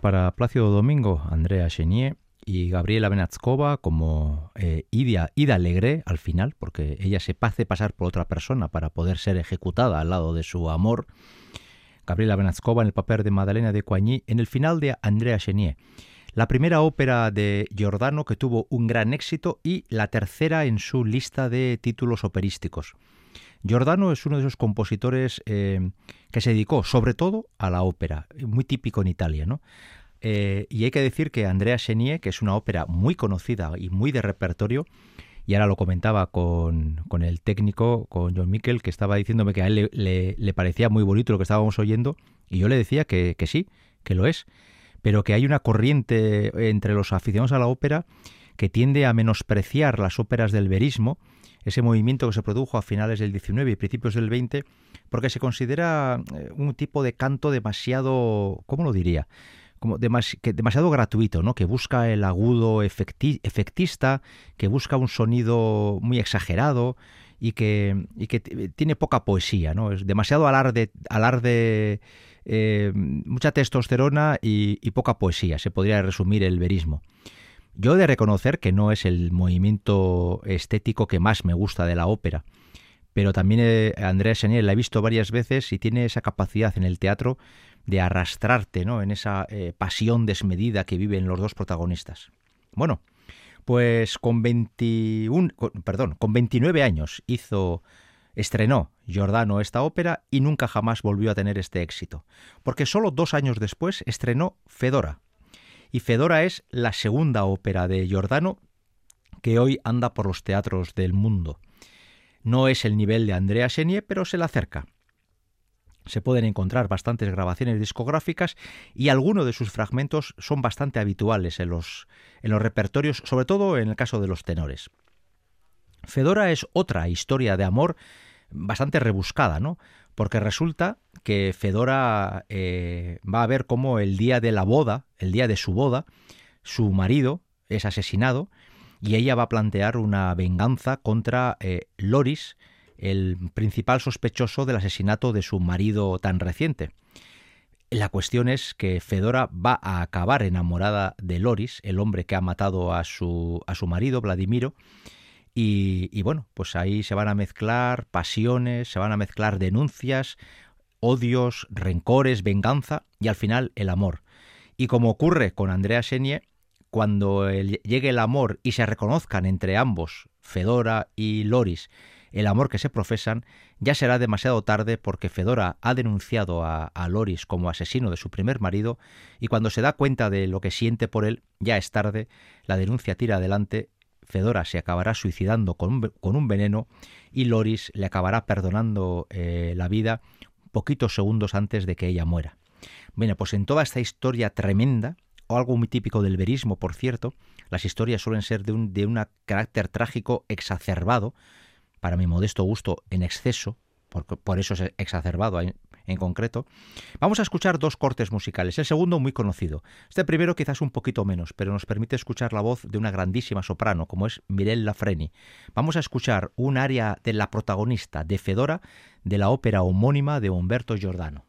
Para 0.00 0.34
Plácido 0.34 0.70
Domingo, 0.70 1.22
Andrea 1.30 1.68
Chenier 1.68 2.16
y 2.44 2.68
Gabriela 2.68 3.08
Benatskova 3.08 3.76
como 3.76 4.50
eh, 4.56 4.86
Ida, 4.90 5.30
Ida 5.36 5.54
Alegre 5.54 6.02
al 6.04 6.18
final, 6.18 6.56
porque 6.58 6.96
ella 6.98 7.20
se 7.20 7.36
hace 7.40 7.64
pasar 7.64 7.92
por 7.94 8.08
otra 8.08 8.26
persona 8.26 8.66
para 8.66 8.90
poder 8.90 9.18
ser 9.18 9.36
ejecutada 9.36 10.00
al 10.00 10.10
lado 10.10 10.34
de 10.34 10.42
su 10.42 10.68
amor. 10.68 11.06
Gabriela 12.04 12.34
Benatskova 12.34 12.82
en 12.82 12.88
el 12.88 12.92
papel 12.92 13.22
de 13.22 13.30
Madalena 13.30 13.70
de 13.70 13.84
Coigny 13.84 14.24
en 14.26 14.40
el 14.40 14.48
final 14.48 14.80
de 14.80 14.96
Andrea 15.00 15.38
Chenier. 15.38 15.76
La 16.32 16.48
primera 16.48 16.80
ópera 16.80 17.30
de 17.30 17.68
Giordano 17.72 18.24
que 18.24 18.34
tuvo 18.34 18.66
un 18.68 18.88
gran 18.88 19.14
éxito 19.14 19.60
y 19.62 19.84
la 19.88 20.08
tercera 20.08 20.64
en 20.64 20.80
su 20.80 21.04
lista 21.04 21.48
de 21.48 21.78
títulos 21.80 22.24
operísticos. 22.24 22.94
Giordano 23.62 24.10
es 24.10 24.26
uno 24.26 24.38
de 24.38 24.42
esos 24.42 24.56
compositores 24.56 25.40
eh, 25.46 25.92
que 26.32 26.40
se 26.40 26.50
dedicó 26.50 26.82
sobre 26.82 27.14
todo 27.14 27.46
a 27.58 27.70
la 27.70 27.82
ópera, 27.82 28.26
muy 28.40 28.64
típico 28.64 29.02
en 29.02 29.08
Italia, 29.08 29.46
¿no? 29.46 29.60
Eh, 30.22 30.66
y 30.70 30.84
hay 30.84 30.90
que 30.90 31.00
decir 31.00 31.30
que 31.30 31.46
Andrea 31.46 31.76
Chenier, 31.76 32.20
que 32.20 32.30
es 32.30 32.42
una 32.42 32.56
ópera 32.56 32.86
muy 32.86 33.14
conocida 33.14 33.72
y 33.76 33.90
muy 33.90 34.12
de 34.12 34.22
repertorio, 34.22 34.86
y 35.46 35.54
ahora 35.54 35.66
lo 35.66 35.76
comentaba 35.76 36.28
con, 36.30 37.02
el 37.22 37.40
técnico, 37.40 38.06
con 38.06 38.34
John 38.36 38.48
Mikkel, 38.48 38.82
que 38.82 38.90
estaba 38.90 39.16
diciéndome 39.16 39.52
que 39.52 39.62
a 39.62 39.66
él 39.66 39.90
le, 39.92 40.54
parecía 40.54 40.88
muy 40.88 41.02
bonito 41.02 41.32
lo 41.32 41.38
que 41.38 41.42
estábamos 41.42 41.78
oyendo, 41.78 42.16
y 42.48 42.58
yo 42.58 42.68
le 42.68 42.76
decía 42.76 43.04
que, 43.04 43.34
que 43.36 43.46
sí, 43.46 43.66
que 44.04 44.14
lo 44.14 44.26
es, 44.26 44.46
pero 45.02 45.24
que 45.24 45.34
hay 45.34 45.44
una 45.44 45.58
corriente 45.58 46.68
entre 46.68 46.94
los 46.94 47.12
aficionados 47.12 47.52
a 47.52 47.58
la 47.58 47.66
ópera 47.66 48.06
que 48.56 48.68
tiende 48.68 49.04
a 49.04 49.12
menospreciar 49.12 49.98
las 49.98 50.20
óperas 50.20 50.52
del 50.52 50.68
verismo, 50.68 51.18
ese 51.64 51.82
movimiento 51.82 52.26
que 52.26 52.34
se 52.34 52.42
produjo 52.42 52.78
a 52.78 52.82
finales 52.82 53.18
del 53.20 53.32
19 53.32 53.70
y 53.70 53.76
principios 53.76 54.14
del 54.14 54.30
20, 54.30 54.64
porque 55.10 55.30
se 55.30 55.40
considera 55.40 56.22
eh, 56.34 56.50
un 56.56 56.74
tipo 56.74 57.02
de 57.02 57.12
canto 57.12 57.50
demasiado, 57.50 58.62
¿cómo 58.66 58.84
lo 58.84 58.92
diría? 58.92 59.28
como 59.82 59.98
demasiado 59.98 60.90
gratuito, 60.90 61.42
¿no? 61.42 61.56
Que 61.56 61.64
busca 61.64 62.08
el 62.08 62.22
agudo 62.22 62.84
efectista, 62.84 64.22
que 64.56 64.68
busca 64.68 64.96
un 64.96 65.08
sonido 65.08 65.98
muy 66.00 66.20
exagerado 66.20 66.96
y 67.40 67.50
que, 67.50 68.06
y 68.16 68.28
que 68.28 68.38
tiene 68.38 68.94
poca 68.94 69.24
poesía, 69.24 69.74
¿no? 69.74 69.90
Es 69.90 70.06
demasiado 70.06 70.46
alarde, 70.46 70.92
alarde 71.10 72.00
eh, 72.44 72.92
mucha 72.94 73.50
testosterona 73.50 74.38
y, 74.40 74.78
y, 74.80 74.92
poca 74.92 75.18
poesía, 75.18 75.58
se 75.58 75.72
podría 75.72 76.00
resumir 76.00 76.44
el 76.44 76.60
verismo. 76.60 77.02
Yo 77.74 77.94
he 77.94 77.98
de 77.98 78.06
reconocer 78.06 78.58
que 78.58 78.72
no 78.72 78.92
es 78.92 79.04
el 79.04 79.32
movimiento 79.32 80.42
estético 80.44 81.06
que 81.06 81.20
más 81.20 81.44
me 81.44 81.54
gusta 81.54 81.86
de 81.86 81.94
la 81.94 82.06
ópera, 82.06 82.44
pero 83.12 83.32
también 83.32 83.60
eh, 83.62 83.94
Andrea 83.96 84.34
Chenier 84.34 84.64
la 84.64 84.72
he 84.72 84.76
visto 84.76 85.02
varias 85.02 85.30
veces 85.30 85.72
y 85.72 85.78
tiene 85.78 86.04
esa 86.04 86.20
capacidad 86.20 86.76
en 86.76 86.84
el 86.84 86.98
teatro 86.98 87.38
de 87.86 88.00
arrastrarte 88.00 88.84
¿no? 88.84 89.02
en 89.02 89.10
esa 89.10 89.46
eh, 89.48 89.72
pasión 89.76 90.26
desmedida 90.26 90.84
que 90.84 90.98
viven 90.98 91.26
los 91.26 91.40
dos 91.40 91.54
protagonistas. 91.54 92.30
Bueno, 92.74 93.00
pues 93.64 94.18
con 94.18 94.42
21, 94.42 95.50
perdón, 95.84 96.14
con 96.18 96.32
29 96.32 96.82
años 96.82 97.22
hizo 97.26 97.82
estrenó 98.34 98.90
Giordano 99.06 99.60
esta 99.60 99.82
ópera 99.82 100.24
y 100.30 100.40
nunca 100.40 100.68
jamás 100.68 101.02
volvió 101.02 101.30
a 101.30 101.34
tener 101.34 101.58
este 101.58 101.82
éxito, 101.82 102.24
porque 102.62 102.86
solo 102.86 103.10
dos 103.10 103.34
años 103.34 103.58
después 103.58 104.02
estrenó 104.06 104.56
Fedora. 104.66 105.20
Y 105.92 106.00
Fedora 106.00 106.42
es 106.42 106.64
la 106.70 106.94
segunda 106.94 107.44
ópera 107.44 107.86
de 107.86 108.06
Giordano 108.06 108.58
que 109.42 109.58
hoy 109.58 109.78
anda 109.84 110.14
por 110.14 110.26
los 110.26 110.42
teatros 110.42 110.94
del 110.94 111.12
mundo. 111.12 111.60
No 112.42 112.66
es 112.68 112.86
el 112.86 112.96
nivel 112.96 113.26
de 113.26 113.34
Andrea 113.34 113.68
Chenier, 113.68 114.04
pero 114.04 114.24
se 114.24 114.38
le 114.38 114.44
acerca. 114.44 114.86
Se 116.06 116.22
pueden 116.22 116.46
encontrar 116.46 116.88
bastantes 116.88 117.30
grabaciones 117.30 117.78
discográficas 117.78 118.56
y 118.94 119.10
algunos 119.10 119.44
de 119.44 119.52
sus 119.52 119.70
fragmentos 119.70 120.34
son 120.38 120.62
bastante 120.62 120.98
habituales 120.98 121.60
en 121.60 121.68
los, 121.68 122.08
en 122.40 122.50
los 122.50 122.62
repertorios, 122.62 123.22
sobre 123.26 123.44
todo 123.44 123.76
en 123.76 123.90
el 123.90 123.96
caso 123.96 124.18
de 124.20 124.28
los 124.28 124.44
tenores. 124.44 124.90
Fedora 126.04 126.50
es 126.50 126.66
otra 126.72 127.08
historia 127.08 127.56
de 127.56 127.64
amor 127.64 127.96
bastante 128.50 128.98
rebuscada, 128.98 129.60
¿no? 129.60 129.78
Porque 130.14 130.40
resulta 130.40 130.98
que 131.22 131.54
Fedora 131.56 132.44
eh, 132.48 133.18
va 133.22 133.42
a 133.42 133.46
ver 133.46 133.66
cómo 133.66 133.98
el 133.98 134.16
día 134.16 134.40
de 134.40 134.52
la 134.52 134.62
boda, 134.62 135.06
el 135.18 135.32
día 135.32 135.48
de 135.48 135.56
su 135.56 135.72
boda, 135.72 136.06
su 136.62 136.90
marido 136.90 137.42
es 137.68 137.84
asesinado 137.84 138.50
y 139.00 139.16
ella 139.16 139.34
va 139.34 139.44
a 139.44 139.48
plantear 139.48 139.96
una 139.96 140.34
venganza 140.34 140.96
contra 140.98 141.56
eh, 141.60 141.88
Loris, 141.96 142.56
el 142.96 143.36
principal 143.54 144.00
sospechoso 144.00 144.64
del 144.64 144.76
asesinato 144.76 145.32
de 145.32 145.42
su 145.42 145.58
marido 145.58 146.18
tan 146.18 146.38
reciente. 146.38 146.90
La 147.90 148.08
cuestión 148.08 148.48
es 148.48 148.74
que 148.74 149.00
Fedora 149.00 149.50
va 149.52 149.78
a 149.82 150.00
acabar 150.00 150.42
enamorada 150.44 151.14
de 151.20 151.38
Loris, 151.38 151.80
el 151.82 151.98
hombre 151.98 152.24
que 152.24 152.36
ha 152.36 152.40
matado 152.40 152.94
a 152.94 153.04
su, 153.04 153.60
a 153.66 153.74
su 153.74 153.86
marido, 153.86 154.20
Vladimiro, 154.20 154.74
y, 155.54 156.08
y, 156.10 156.22
bueno, 156.22 156.46
pues 156.54 156.74
ahí 156.76 157.02
se 157.02 157.14
van 157.14 157.28
a 157.28 157.34
mezclar 157.34 158.06
pasiones, 158.06 158.90
se 158.90 158.98
van 158.98 159.12
a 159.12 159.18
mezclar 159.18 159.58
denuncias, 159.58 160.38
odios, 161.02 161.66
rencores, 161.68 162.44
venganza 162.44 163.04
y 163.18 163.26
al 163.26 163.34
final 163.34 163.72
el 163.74 163.90
amor. 163.90 164.22
Y 164.76 164.86
como 164.86 165.10
ocurre 165.10 165.52
con 165.52 165.68
Andrea 165.68 166.02
Senie, 166.02 166.42
cuando 166.90 167.50
llegue 167.50 168.10
el 168.10 168.18
amor 168.18 168.60
y 168.62 168.72
se 168.72 168.86
reconozcan 168.86 169.44
entre 169.44 169.76
ambos, 169.76 170.28
Fedora 170.40 171.08
y 171.16 171.42
Loris, 171.42 171.90
el 172.30 172.46
amor 172.46 172.68
que 172.68 172.78
se 172.78 172.88
profesan, 172.88 173.44
ya 173.80 173.94
será 173.94 174.20
demasiado 174.20 174.62
tarde 174.62 174.96
porque 174.96 175.28
Fedora 175.28 175.76
ha 175.80 175.94
denunciado 175.94 176.64
a, 176.64 176.90
Loris 177.08 177.46
como 177.46 177.68
asesino 177.68 178.08
de 178.08 178.16
su 178.16 178.30
primer 178.30 178.60
marido 178.60 178.98
y 179.40 179.48
cuando 179.48 179.70
se 179.70 179.82
da 179.82 179.94
cuenta 179.94 180.30
de 180.30 180.46
lo 180.46 180.60
que 180.60 180.70
siente 180.70 181.08
por 181.08 181.24
él, 181.24 181.42
ya 181.58 181.76
es 181.76 181.90
tarde, 181.90 182.28
la 182.64 182.76
denuncia 182.76 183.16
tira 183.16 183.36
adelante, 183.36 183.90
Fedora 184.22 184.64
se 184.64 184.78
acabará 184.78 185.14
suicidando 185.14 185.74
con 185.74 185.92
un, 185.92 186.12
con 186.20 186.36
un 186.36 186.46
veneno 186.46 186.86
y 187.32 187.46
Loris 187.46 187.90
le 187.92 188.06
acabará 188.06 188.46
perdonando 188.46 189.26
eh, 189.30 189.74
la 189.76 189.88
vida 189.88 190.20
poquitos 190.72 191.14
segundos 191.14 191.54
antes 191.54 191.86
de 191.86 191.94
que 191.94 192.08
ella 192.08 192.24
muera. 192.24 192.56
Bueno, 193.14 193.36
pues 193.36 193.54
en 193.54 193.66
toda 193.66 193.82
esta 193.82 194.00
historia 194.00 194.50
tremenda, 194.50 195.16
algo 195.56 195.76
muy 195.76 195.88
típico 195.88 196.22
del 196.22 196.36
verismo, 196.36 196.76
por 196.76 196.94
cierto, 196.94 197.34
las 197.70 197.84
historias 197.84 198.22
suelen 198.22 198.42
ser 198.42 198.64
de 198.64 198.72
un 198.72 198.92
de 198.92 199.28
carácter 199.44 199.88
trágico 199.88 200.44
exacerbado, 200.48 201.34
para 202.00 202.16
mi 202.16 202.26
modesto 202.26 202.64
gusto 202.64 203.04
en 203.10 203.22
exceso, 203.22 203.76
por, 204.12 204.58
eso 204.58 204.74
es 204.74 204.92
exacerbado 204.98 205.60
en 205.60 206.16
concreto. 206.16 206.66
Vamos 207.20 207.38
a 207.38 207.42
escuchar 207.42 207.78
dos 207.78 207.96
cortes 207.96 208.32
musicales. 208.32 208.78
El 208.78 208.84
segundo 208.84 209.18
muy 209.18 209.32
conocido. 209.32 209.82
Este 210.08 210.24
primero 210.24 210.54
quizás 210.54 210.80
un 210.80 210.90
poquito 210.90 211.24
menos, 211.24 211.52
pero 211.52 211.72
nos 211.72 211.86
permite 211.86 212.16
escuchar 212.16 212.52
la 212.52 212.60
voz 212.60 212.82
de 212.82 212.98
una 212.98 213.10
grandísima 213.10 213.62
soprano 213.62 214.06
como 214.06 214.26
es 214.26 214.42
Mirella 214.48 214.82
Lafreni. 214.82 215.32
Vamos 215.74 215.96
a 215.96 216.00
escuchar 216.00 216.52
un 216.56 216.76
aria 216.76 217.18
de 217.24 217.32
la 217.32 217.50
protagonista 217.50 218.24
de 218.24 218.38
Fedora 218.38 218.82
de 219.24 219.38
la 219.38 219.50
ópera 219.50 219.82
homónima 219.82 220.40
de 220.40 220.50
Humberto 220.50 220.96
Giordano. 220.96 221.46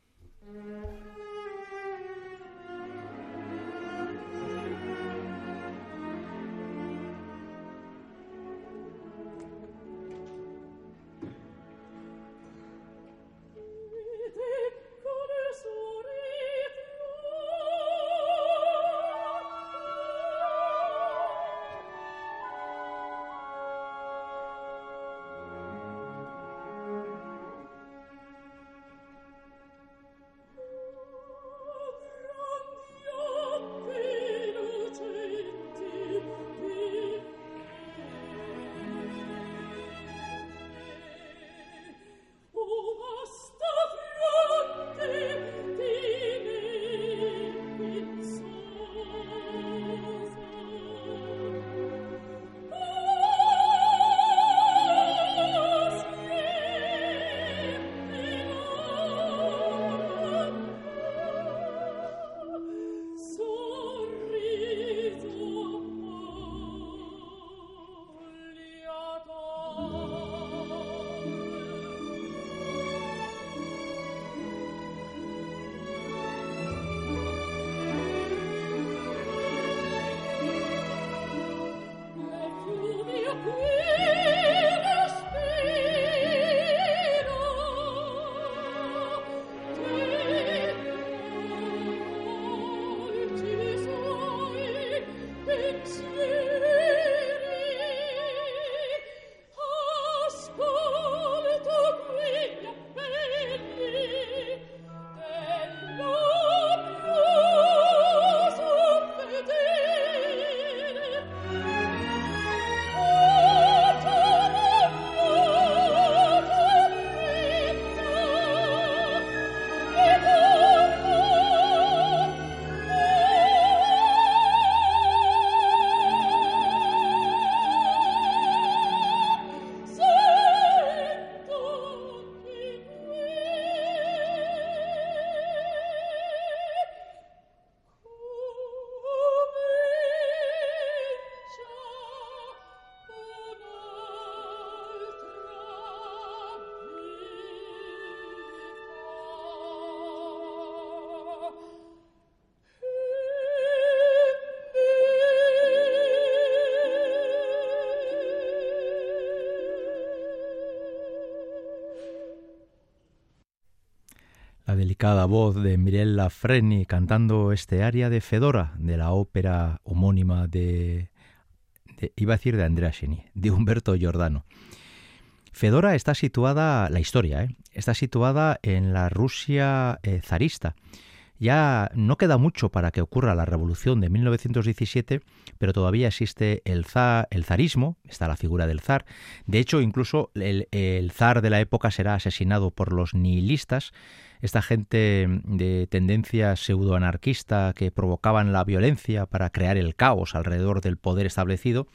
Delicada 165.04 165.26
voz 165.26 165.62
de 165.62 165.78
Mirella 165.78 166.30
Freni 166.30 166.86
cantando 166.86 167.52
este 167.52 167.84
aria 167.84 168.10
de 168.10 168.22
Fedora 168.22 168.72
de 168.78 168.96
la 168.96 169.12
ópera 169.12 169.82
homónima 169.84 170.48
de, 170.48 171.10
iba 172.16 172.34
a 172.34 172.38
decir 172.38 172.56
de 172.56 172.64
Andrea 172.64 172.92
Cheni, 172.92 173.26
de 173.34 173.52
Humberto 173.52 173.96
Giordano. 173.98 174.46
Fedora 175.52 175.96
está 175.96 176.16
situada, 176.16 176.88
la 176.90 177.02
historia, 177.02 177.44
¿eh? 177.44 177.58
está 177.74 177.94
situada 177.94 178.62
en 178.64 178.94
la 178.94 179.10
Rusia 179.10 180.00
eh, 180.04 180.22
zarista 180.24 180.74
ya 181.40 181.90
no 181.94 182.18
queda 182.18 182.38
mucho 182.38 182.70
para 182.70 182.92
que 182.92 183.02
ocurra 183.02 183.36
la 183.36 183.46
revolución 183.46 184.00
de 184.00 184.10
1917, 184.10 185.22
pero 185.58 185.74
todavía 185.74 186.08
existe 186.08 186.62
el, 186.66 186.86
zar, 186.86 187.28
el 187.32 187.44
zarismo, 187.44 187.98
está 188.08 188.28
la 188.28 188.38
figura 188.38 188.68
del 188.68 188.80
zar. 188.80 189.06
De 189.46 189.60
hecho, 189.60 189.82
incluso 189.82 190.32
el, 190.36 191.12
zar 191.12 191.42
de 191.42 191.50
la 191.50 191.60
época 191.60 191.92
será 191.92 192.16
asesinado 192.16 192.72
por 192.72 192.94
los 192.94 193.14
nihilistas, 193.14 193.92
esta 194.42 194.62
gente 194.62 195.28
de 195.46 195.88
tendencia 195.90 196.56
pseudoanarquista 196.56 197.74
que 197.76 197.92
provocaban 197.92 198.52
la 198.52 198.64
violencia 198.64 199.26
para 199.26 199.50
crear 199.50 199.78
el 199.78 199.96
caos 199.96 200.36
alrededor 200.36 200.82
del 200.82 200.98
poder 200.98 201.26
establecido. 201.26 201.88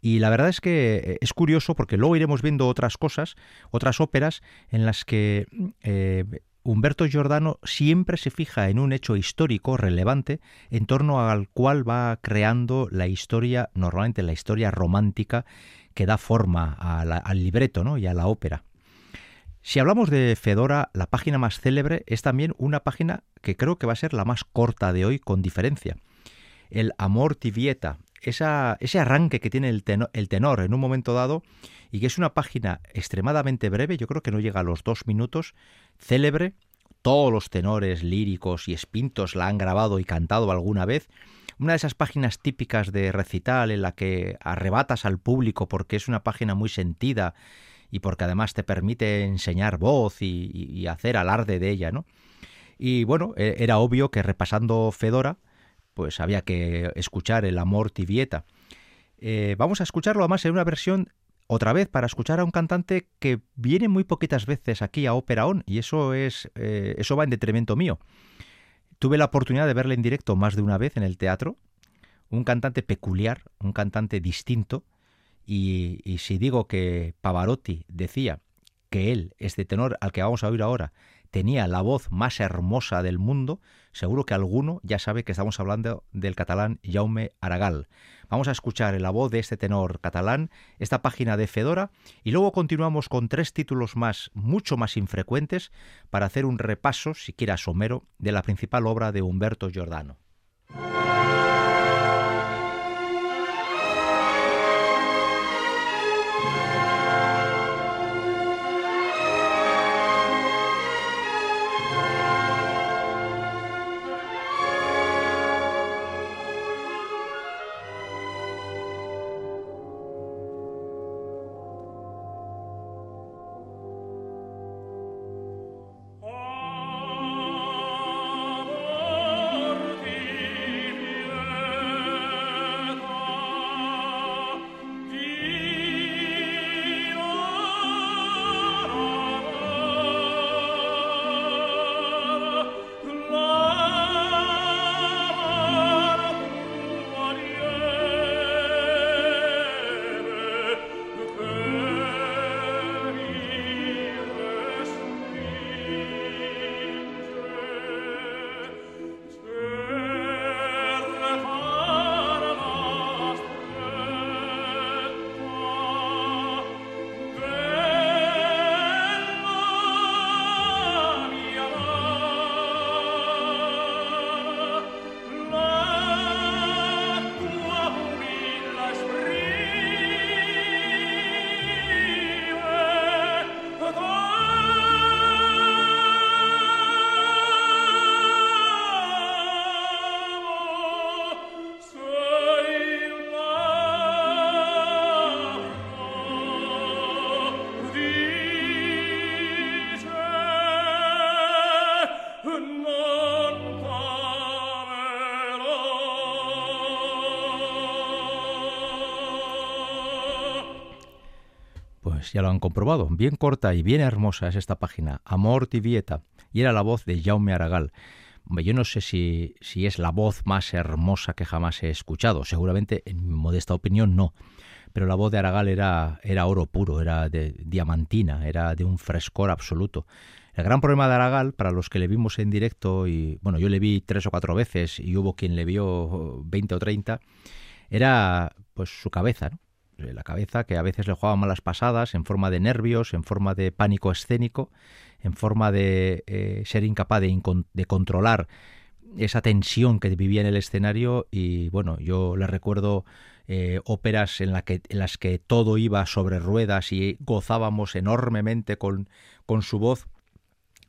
Y 0.00 0.20
la 0.20 0.30
verdad 0.30 0.48
es 0.48 0.60
que 0.60 1.18
es 1.20 1.32
curioso 1.32 1.74
porque 1.74 1.96
luego 1.96 2.16
iremos 2.16 2.42
viendo 2.42 2.68
otras 2.68 2.96
cosas, 2.96 3.34
otras 3.70 4.00
óperas 4.00 4.42
en 4.70 4.86
las 4.86 5.04
que 5.04 5.46
eh, 5.82 6.24
Humberto 6.68 7.06
Giordano 7.06 7.58
siempre 7.62 8.18
se 8.18 8.30
fija 8.30 8.68
en 8.68 8.78
un 8.78 8.92
hecho 8.92 9.16
histórico 9.16 9.78
relevante 9.78 10.38
en 10.68 10.84
torno 10.84 11.26
al 11.26 11.48
cual 11.48 11.88
va 11.88 12.18
creando 12.20 12.88
la 12.90 13.06
historia, 13.06 13.70
normalmente 13.72 14.22
la 14.22 14.34
historia 14.34 14.70
romántica 14.70 15.46
que 15.94 16.04
da 16.04 16.18
forma 16.18 16.74
al 16.74 17.42
libreto 17.42 17.84
¿no? 17.84 17.96
y 17.96 18.06
a 18.06 18.12
la 18.12 18.26
ópera. 18.26 18.64
Si 19.62 19.78
hablamos 19.78 20.10
de 20.10 20.36
Fedora, 20.36 20.90
la 20.92 21.06
página 21.06 21.38
más 21.38 21.58
célebre 21.58 22.04
es 22.06 22.20
también 22.20 22.52
una 22.58 22.80
página 22.80 23.24
que 23.40 23.56
creo 23.56 23.78
que 23.78 23.86
va 23.86 23.94
a 23.94 23.96
ser 23.96 24.12
la 24.12 24.26
más 24.26 24.44
corta 24.44 24.92
de 24.92 25.06
hoy 25.06 25.18
con 25.18 25.40
diferencia. 25.40 25.96
El 26.68 26.92
Amor 26.98 27.34
Tivieta, 27.34 27.96
ese 28.20 28.98
arranque 28.98 29.40
que 29.40 29.48
tiene 29.48 29.70
el 29.70 29.82
el 30.12 30.28
tenor 30.28 30.60
en 30.60 30.74
un 30.74 30.80
momento 30.80 31.14
dado 31.14 31.42
y 31.90 32.00
que 32.00 32.06
es 32.06 32.18
una 32.18 32.34
página 32.34 32.80
extremadamente 32.92 33.70
breve, 33.70 33.96
yo 33.96 34.06
creo 34.06 34.22
que 34.22 34.30
no 34.30 34.40
llega 34.40 34.60
a 34.60 34.64
los 34.64 34.84
dos 34.84 35.06
minutos, 35.06 35.54
célebre, 35.98 36.54
todos 37.02 37.32
los 37.32 37.50
tenores 37.50 38.02
líricos 38.02 38.68
y 38.68 38.72
espintos 38.72 39.36
la 39.36 39.48
han 39.48 39.58
grabado 39.58 39.98
y 39.98 40.04
cantado 40.04 40.50
alguna 40.50 40.84
vez, 40.84 41.08
una 41.58 41.72
de 41.72 41.76
esas 41.76 41.94
páginas 41.94 42.38
típicas 42.38 42.92
de 42.92 43.12
recital 43.12 43.70
en 43.70 43.82
la 43.82 43.92
que 43.92 44.36
arrebatas 44.40 45.04
al 45.04 45.18
público 45.18 45.68
porque 45.68 45.96
es 45.96 46.08
una 46.08 46.22
página 46.22 46.54
muy 46.54 46.68
sentida 46.68 47.34
y 47.90 48.00
porque 48.00 48.24
además 48.24 48.54
te 48.54 48.62
permite 48.62 49.24
enseñar 49.24 49.78
voz 49.78 50.20
y, 50.20 50.86
hacer 50.86 51.16
alarde 51.16 51.58
de 51.58 51.70
ella, 51.70 51.90
¿no? 51.90 52.04
Y 52.78 53.04
bueno, 53.04 53.34
e, 53.36 53.56
era 53.58 53.78
obvio 53.78 54.10
que 54.10 54.22
repasando 54.22 54.92
Fedora, 54.92 55.38
pues 55.94 56.20
había 56.20 56.42
que 56.42 56.92
escuchar 56.94 57.44
el 57.44 57.58
amor 57.58 57.90
tibieta. 57.90 58.44
Eh, 59.18 59.56
vamos 59.58 59.80
a 59.80 59.84
escucharlo 59.84 60.22
además 60.22 60.44
en 60.44 60.52
una 60.52 60.64
versión 60.64 61.12
otra 61.48 61.72
vez 61.72 61.88
para 61.88 62.06
escuchar 62.06 62.40
a 62.40 62.44
un 62.44 62.50
cantante 62.50 63.08
que 63.18 63.40
viene 63.56 63.88
muy 63.88 64.04
poquitas 64.04 64.46
veces 64.46 64.82
aquí 64.82 65.06
a 65.06 65.14
Ópera 65.14 65.46
On 65.46 65.64
y 65.66 65.78
eso 65.78 66.14
es 66.14 66.50
eh, 66.54 66.94
eso 66.98 67.16
va 67.16 67.24
en 67.24 67.30
detrimento 67.30 67.74
mío. 67.74 67.98
Tuve 68.98 69.18
la 69.18 69.24
oportunidad 69.24 69.66
de 69.66 69.74
verle 69.74 69.94
en 69.94 70.02
directo 70.02 70.36
más 70.36 70.56
de 70.56 70.62
una 70.62 70.76
vez 70.76 70.96
en 70.96 71.02
el 71.02 71.16
teatro, 71.16 71.56
un 72.28 72.44
cantante 72.44 72.82
peculiar, 72.82 73.42
un 73.58 73.72
cantante 73.72 74.20
distinto 74.20 74.84
y, 75.46 76.00
y 76.04 76.18
si 76.18 76.36
digo 76.36 76.68
que 76.68 77.14
Pavarotti 77.22 77.86
decía 77.88 78.40
que 78.90 79.10
él, 79.10 79.34
este 79.38 79.64
tenor 79.64 79.96
al 80.02 80.12
que 80.12 80.22
vamos 80.22 80.44
a 80.44 80.48
oír 80.48 80.62
ahora, 80.62 80.92
tenía 81.30 81.66
la 81.66 81.80
voz 81.80 82.10
más 82.10 82.40
hermosa 82.40 83.02
del 83.02 83.18
mundo, 83.18 83.60
seguro 83.92 84.24
que 84.24 84.34
alguno 84.34 84.80
ya 84.82 84.98
sabe 84.98 85.24
que 85.24 85.32
estamos 85.32 85.60
hablando 85.60 86.04
del 86.12 86.34
catalán 86.34 86.80
Jaume 86.84 87.32
Aragal. 87.40 87.88
Vamos 88.28 88.48
a 88.48 88.52
escuchar 88.52 89.00
la 89.00 89.10
voz 89.10 89.30
de 89.30 89.38
este 89.38 89.56
tenor 89.56 90.00
catalán, 90.00 90.50
esta 90.78 91.00
página 91.00 91.36
de 91.36 91.46
Fedora, 91.46 91.90
y 92.24 92.30
luego 92.30 92.52
continuamos 92.52 93.08
con 93.08 93.28
tres 93.28 93.52
títulos 93.52 93.96
más, 93.96 94.30
mucho 94.34 94.76
más 94.76 94.96
infrecuentes, 94.96 95.72
para 96.10 96.26
hacer 96.26 96.44
un 96.44 96.58
repaso, 96.58 97.14
siquiera 97.14 97.56
somero, 97.56 98.04
de 98.18 98.32
la 98.32 98.42
principal 98.42 98.86
obra 98.86 99.12
de 99.12 99.22
Humberto 99.22 99.70
Giordano. 99.70 100.18
Ya 212.32 212.42
lo 212.42 212.50
han 212.50 212.60
comprobado. 212.60 213.08
Bien 213.10 213.36
corta 213.36 213.74
y 213.74 213.82
bien 213.82 214.00
hermosa 214.00 214.48
es 214.48 214.56
esta 214.56 214.78
página, 214.78 215.20
Amor 215.24 215.66
Tibieta, 215.66 216.22
y 216.52 216.60
era 216.60 216.72
la 216.72 216.82
voz 216.82 217.04
de 217.04 217.22
Jaume 217.22 217.52
Aragal. 217.52 217.92
Yo 218.64 218.72
no 218.72 218.84
sé 218.84 219.00
si, 219.00 219.54
si 219.60 219.86
es 219.86 219.98
la 219.98 220.10
voz 220.10 220.42
más 220.46 220.72
hermosa 220.72 221.34
que 221.34 221.44
jamás 221.44 221.82
he 221.82 221.90
escuchado, 221.90 222.44
seguramente 222.44 223.02
en 223.04 223.28
mi 223.28 223.34
modesta 223.34 223.74
opinión 223.74 224.16
no, 224.16 224.32
pero 224.92 225.06
la 225.06 225.14
voz 225.14 225.30
de 225.30 225.38
Aragal 225.38 225.68
era, 225.68 226.18
era 226.22 226.46
oro 226.46 226.66
puro, 226.66 227.00
era 227.00 227.28
de 227.28 227.54
diamantina, 227.64 228.48
era 228.48 228.74
de 228.74 228.84
un 228.84 228.98
frescor 228.98 229.50
absoluto. 229.50 230.06
El 230.54 230.64
gran 230.64 230.80
problema 230.80 231.08
de 231.08 231.14
Aragal, 231.14 231.52
para 231.52 231.70
los 231.70 231.88
que 231.88 231.98
le 231.98 232.08
vimos 232.08 232.38
en 232.38 232.50
directo, 232.50 233.06
y 233.06 233.38
bueno, 233.42 233.58
yo 233.58 233.68
le 233.68 233.78
vi 233.78 234.00
tres 234.00 234.26
o 234.26 234.30
cuatro 234.30 234.54
veces 234.54 234.98
y 234.98 235.16
hubo 235.16 235.36
quien 235.36 235.54
le 235.54 235.64
vio 235.64 236.42
20 236.44 236.74
o 236.74 236.78
30, 236.78 237.20
era 237.90 238.52
pues 238.74 238.90
su 238.90 239.10
cabeza, 239.10 239.50
¿no? 239.50 239.58
La 239.98 240.22
cabeza 240.22 240.64
que 240.64 240.76
a 240.76 240.82
veces 240.82 241.06
le 241.06 241.14
jugaba 241.14 241.36
malas 241.36 241.60
pasadas 241.60 242.14
en 242.14 242.24
forma 242.24 242.50
de 242.50 242.60
nervios, 242.60 243.14
en 243.14 243.24
forma 243.24 243.54
de 243.54 243.72
pánico 243.72 244.12
escénico, 244.12 244.70
en 245.20 245.34
forma 245.34 245.72
de 245.72 246.24
eh, 246.26 246.62
ser 246.64 246.84
incapaz 246.84 247.20
de, 247.20 247.84
controlar 247.86 248.48
esa 249.16 249.42
tensión 249.42 250.00
que 250.00 250.14
vivía 250.14 250.40
en 250.40 250.46
el 250.46 250.56
escenario. 250.56 251.26
Y 251.30 251.68
bueno, 251.70 251.98
yo 251.98 252.36
le 252.36 252.46
recuerdo 252.46 253.04
eh, 253.48 253.80
óperas 253.84 254.40
en, 254.40 254.54
que, 254.62 254.82
en 254.88 254.98
las 254.98 255.18
que 255.18 255.38
todo 255.38 255.78
iba 255.78 256.06
sobre 256.06 256.38
ruedas 256.38 256.92
y 256.92 257.16
gozábamos 257.20 257.96
enormemente 257.96 258.78
con, 258.78 259.08
con 259.46 259.62
su 259.62 259.78
voz. 259.78 260.06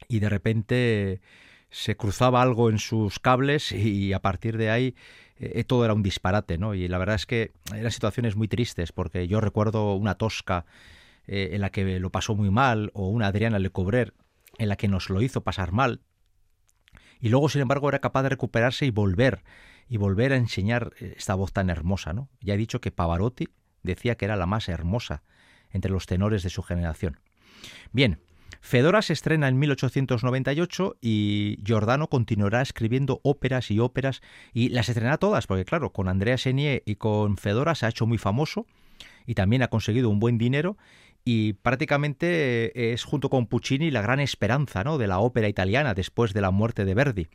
Y 0.08 0.20
de 0.20 0.30
repente 0.30 1.22
se 1.70 1.96
cruzaba 1.96 2.42
algo 2.42 2.70
en 2.70 2.80
sus 2.80 3.20
cables 3.20 3.72
y 3.72 4.14
a 4.14 4.22
partir 4.22 4.58
de 4.58 4.70
ahí 4.70 4.96
eh, 5.38 5.64
todo 5.64 5.86
era 5.86 5.94
un 5.94 6.04
disparate, 6.04 6.58
¿no? 6.58 6.74
Y 6.74 6.88
la 6.88 6.98
verdad 6.98 7.16
es 7.16 7.26
que 7.26 7.52
eran 7.74 7.92
situaciones 7.92 8.36
muy 8.36 8.48
tristes 8.48 8.92
porque 8.92 9.28
yo 9.28 9.40
recuerdo 9.40 9.96
una 9.96 10.16
tosca 10.16 10.66
eh, 11.28 11.50
en 11.54 11.62
la 11.62 11.70
que 11.70 12.00
lo 12.00 12.12
pasó 12.12 12.36
muy 12.36 12.50
mal 12.50 12.92
o 12.94 13.08
una 13.10 13.28
Adriana 13.28 13.60
Lecobrer 13.60 14.14
en 14.58 14.70
la 14.70 14.76
que 14.76 14.88
nos 14.88 15.10
lo 15.10 15.22
hizo 15.22 15.42
pasar 15.42 15.72
mal 15.72 16.02
y 17.20 17.30
luego 17.30 17.50
sin 17.50 17.62
embargo 17.62 17.90
era 17.90 18.00
capaz 18.00 18.24
de 18.24 18.30
recuperarse 18.30 18.86
y 18.86 18.92
volver 18.92 19.44
y 19.88 19.98
volver 19.98 20.34
a 20.34 20.38
enseñar 20.38 20.94
eh, 21.00 21.16
esta 21.18 21.36
voz 21.36 21.52
tan 21.52 21.70
hermosa, 21.70 22.14
¿no? 22.14 22.30
Ya 22.42 22.54
he 22.54 22.58
dicho 22.58 22.82
que 22.82 22.92
Pavarotti 22.92 23.50
decía 23.84 24.16
que 24.16 24.26
era 24.26 24.36
la 24.36 24.46
más 24.46 24.70
hermosa 24.70 25.24
entre 25.72 25.92
los 25.92 26.06
tenores 26.06 26.44
de 26.44 26.50
su 26.50 26.64
generación. 26.64 27.20
Bien, 27.92 28.20
Fedora 28.62 29.02
se 29.02 29.14
estrena 29.14 29.48
en 29.48 29.58
1898 29.58 30.98
y 31.02 31.58
Giordano 31.64 32.08
continuará 32.10 32.62
escribiendo 32.62 33.22
óperas 33.24 33.72
y 33.72 33.80
óperas 33.80 34.22
y 34.54 34.70
las 34.70 34.90
estrenará 34.90 35.18
todas, 35.18 35.48
porque 35.48 35.66
claro, 35.66 35.92
con 35.92 36.08
Andrea 36.08 36.38
Chenier 36.38 36.84
y 36.86 36.96
con 36.96 37.38
Fedora 37.38 37.76
se 37.76 37.86
ha 37.86 37.90
hecho 37.90 38.06
muy 38.06 38.18
famoso 38.18 38.66
y 39.26 39.36
también 39.36 39.64
ha 39.64 39.70
conseguido 39.70 40.10
un 40.10 40.20
buen 40.20 40.38
dinero 40.38 40.78
y 41.24 41.54
prácticamente 41.54 42.94
es 42.94 43.04
junto 43.04 43.30
con 43.30 43.48
Puccini 43.48 43.92
la 43.92 44.02
gran 44.02 44.20
esperanza 44.20 44.84
¿no? 44.84 44.98
de 44.98 45.08
la 45.08 45.20
ópera 45.20 45.48
italiana 45.48 45.94
después 45.94 46.34
de 46.34 46.42
la 46.42 46.52
muerte 46.52 46.86
de 46.86 46.94
Verdi. 46.94 47.28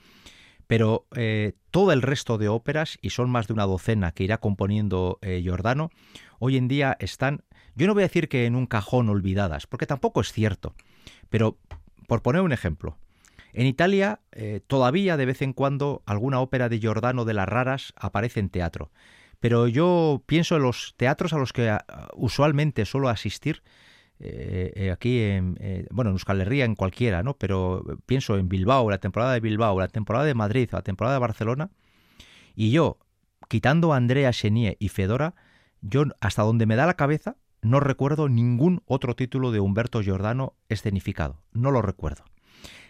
Pero 0.67 1.07
eh, 1.15 1.53
todo 1.71 1.93
el 1.93 2.03
resto 2.03 2.39
de 2.39 2.49
óperas, 2.49 2.99
y 3.03 3.11
son 3.11 3.31
más 3.31 3.47
de 3.47 3.53
una 3.53 3.67
docena 3.67 4.13
que 4.13 4.25
irá 4.25 4.39
componiendo 4.39 5.19
eh, 5.21 5.41
Giordano, 5.43 5.91
hoy 6.39 6.57
en 6.57 6.69
día 6.69 6.97
están, 7.01 7.45
yo 7.75 7.87
no 7.87 7.95
voy 7.95 8.03
a 8.03 8.07
decir 8.07 8.29
que 8.29 8.47
en 8.47 8.57
un 8.57 8.67
cajón 8.67 9.09
olvidadas, 9.11 9.67
porque 9.67 9.87
tampoco 9.87 10.23
es 10.23 10.33
cierto, 10.33 10.75
pero, 11.31 11.59
por 12.07 12.23
poner 12.23 12.43
un 12.43 12.53
ejemplo, 12.53 12.97
en 13.53 13.67
Italia 13.67 14.21
eh, 14.33 14.61
todavía 14.67 15.17
de 15.17 15.27
vez 15.27 15.41
en 15.41 15.53
cuando 15.53 16.03
alguna 16.07 16.41
ópera 16.41 16.69
de 16.69 16.81
Giordano 16.81 17.25
de 17.25 17.35
las 17.35 17.49
raras 17.49 17.93
aparece 17.97 18.41
en 18.41 18.51
teatro. 18.51 18.91
Pero 19.41 19.69
yo 19.69 20.23
pienso 20.27 20.57
en 20.57 20.63
los 20.63 20.95
teatros 20.97 21.33
a 21.33 21.39
los 21.39 21.53
que 21.53 21.71
ah, 21.71 21.85
usualmente 22.15 22.85
suelo 22.85 23.09
asistir, 23.09 23.63
eh, 24.19 24.73
eh, 24.75 24.91
aquí 24.91 25.21
en, 25.21 25.57
bueno, 25.91 26.11
en 26.11 26.15
Euskal 26.15 26.41
Herria, 26.41 26.65
en 26.65 26.75
cualquiera, 26.75 27.23
¿no? 27.23 27.35
Pero 27.35 27.85
pienso 28.07 28.39
en 28.39 28.49
Bilbao, 28.49 28.91
la 28.91 28.99
temporada 28.99 29.35
de 29.35 29.41
Bilbao, 29.41 29.79
la 29.79 29.89
temporada 29.89 30.25
de 30.25 30.35
Madrid, 30.35 30.69
la 30.73 30.83
temporada 30.83 31.17
de 31.17 31.21
Barcelona, 31.21 31.71
y 32.55 32.71
yo, 32.71 32.99
quitando 33.49 33.93
a 33.93 33.97
Andrea 33.97 34.33
Chenier 34.33 34.77
y 34.79 34.89
Fedora, 34.89 35.35
yo 35.81 36.05
hasta 36.21 36.43
donde 36.43 36.67
me 36.67 36.77
da 36.77 36.87
la 36.87 36.95
cabeza, 36.95 37.37
no 37.65 37.81
recuerdo 37.81 38.29
ningún 38.29 38.83
otro 38.85 39.17
título 39.17 39.51
de 39.51 39.59
Humberto 39.59 40.03
Giordano 40.03 40.55
escenificado. 40.69 41.41
No 41.53 41.71
lo 41.71 41.81
recuerdo. 41.81 42.25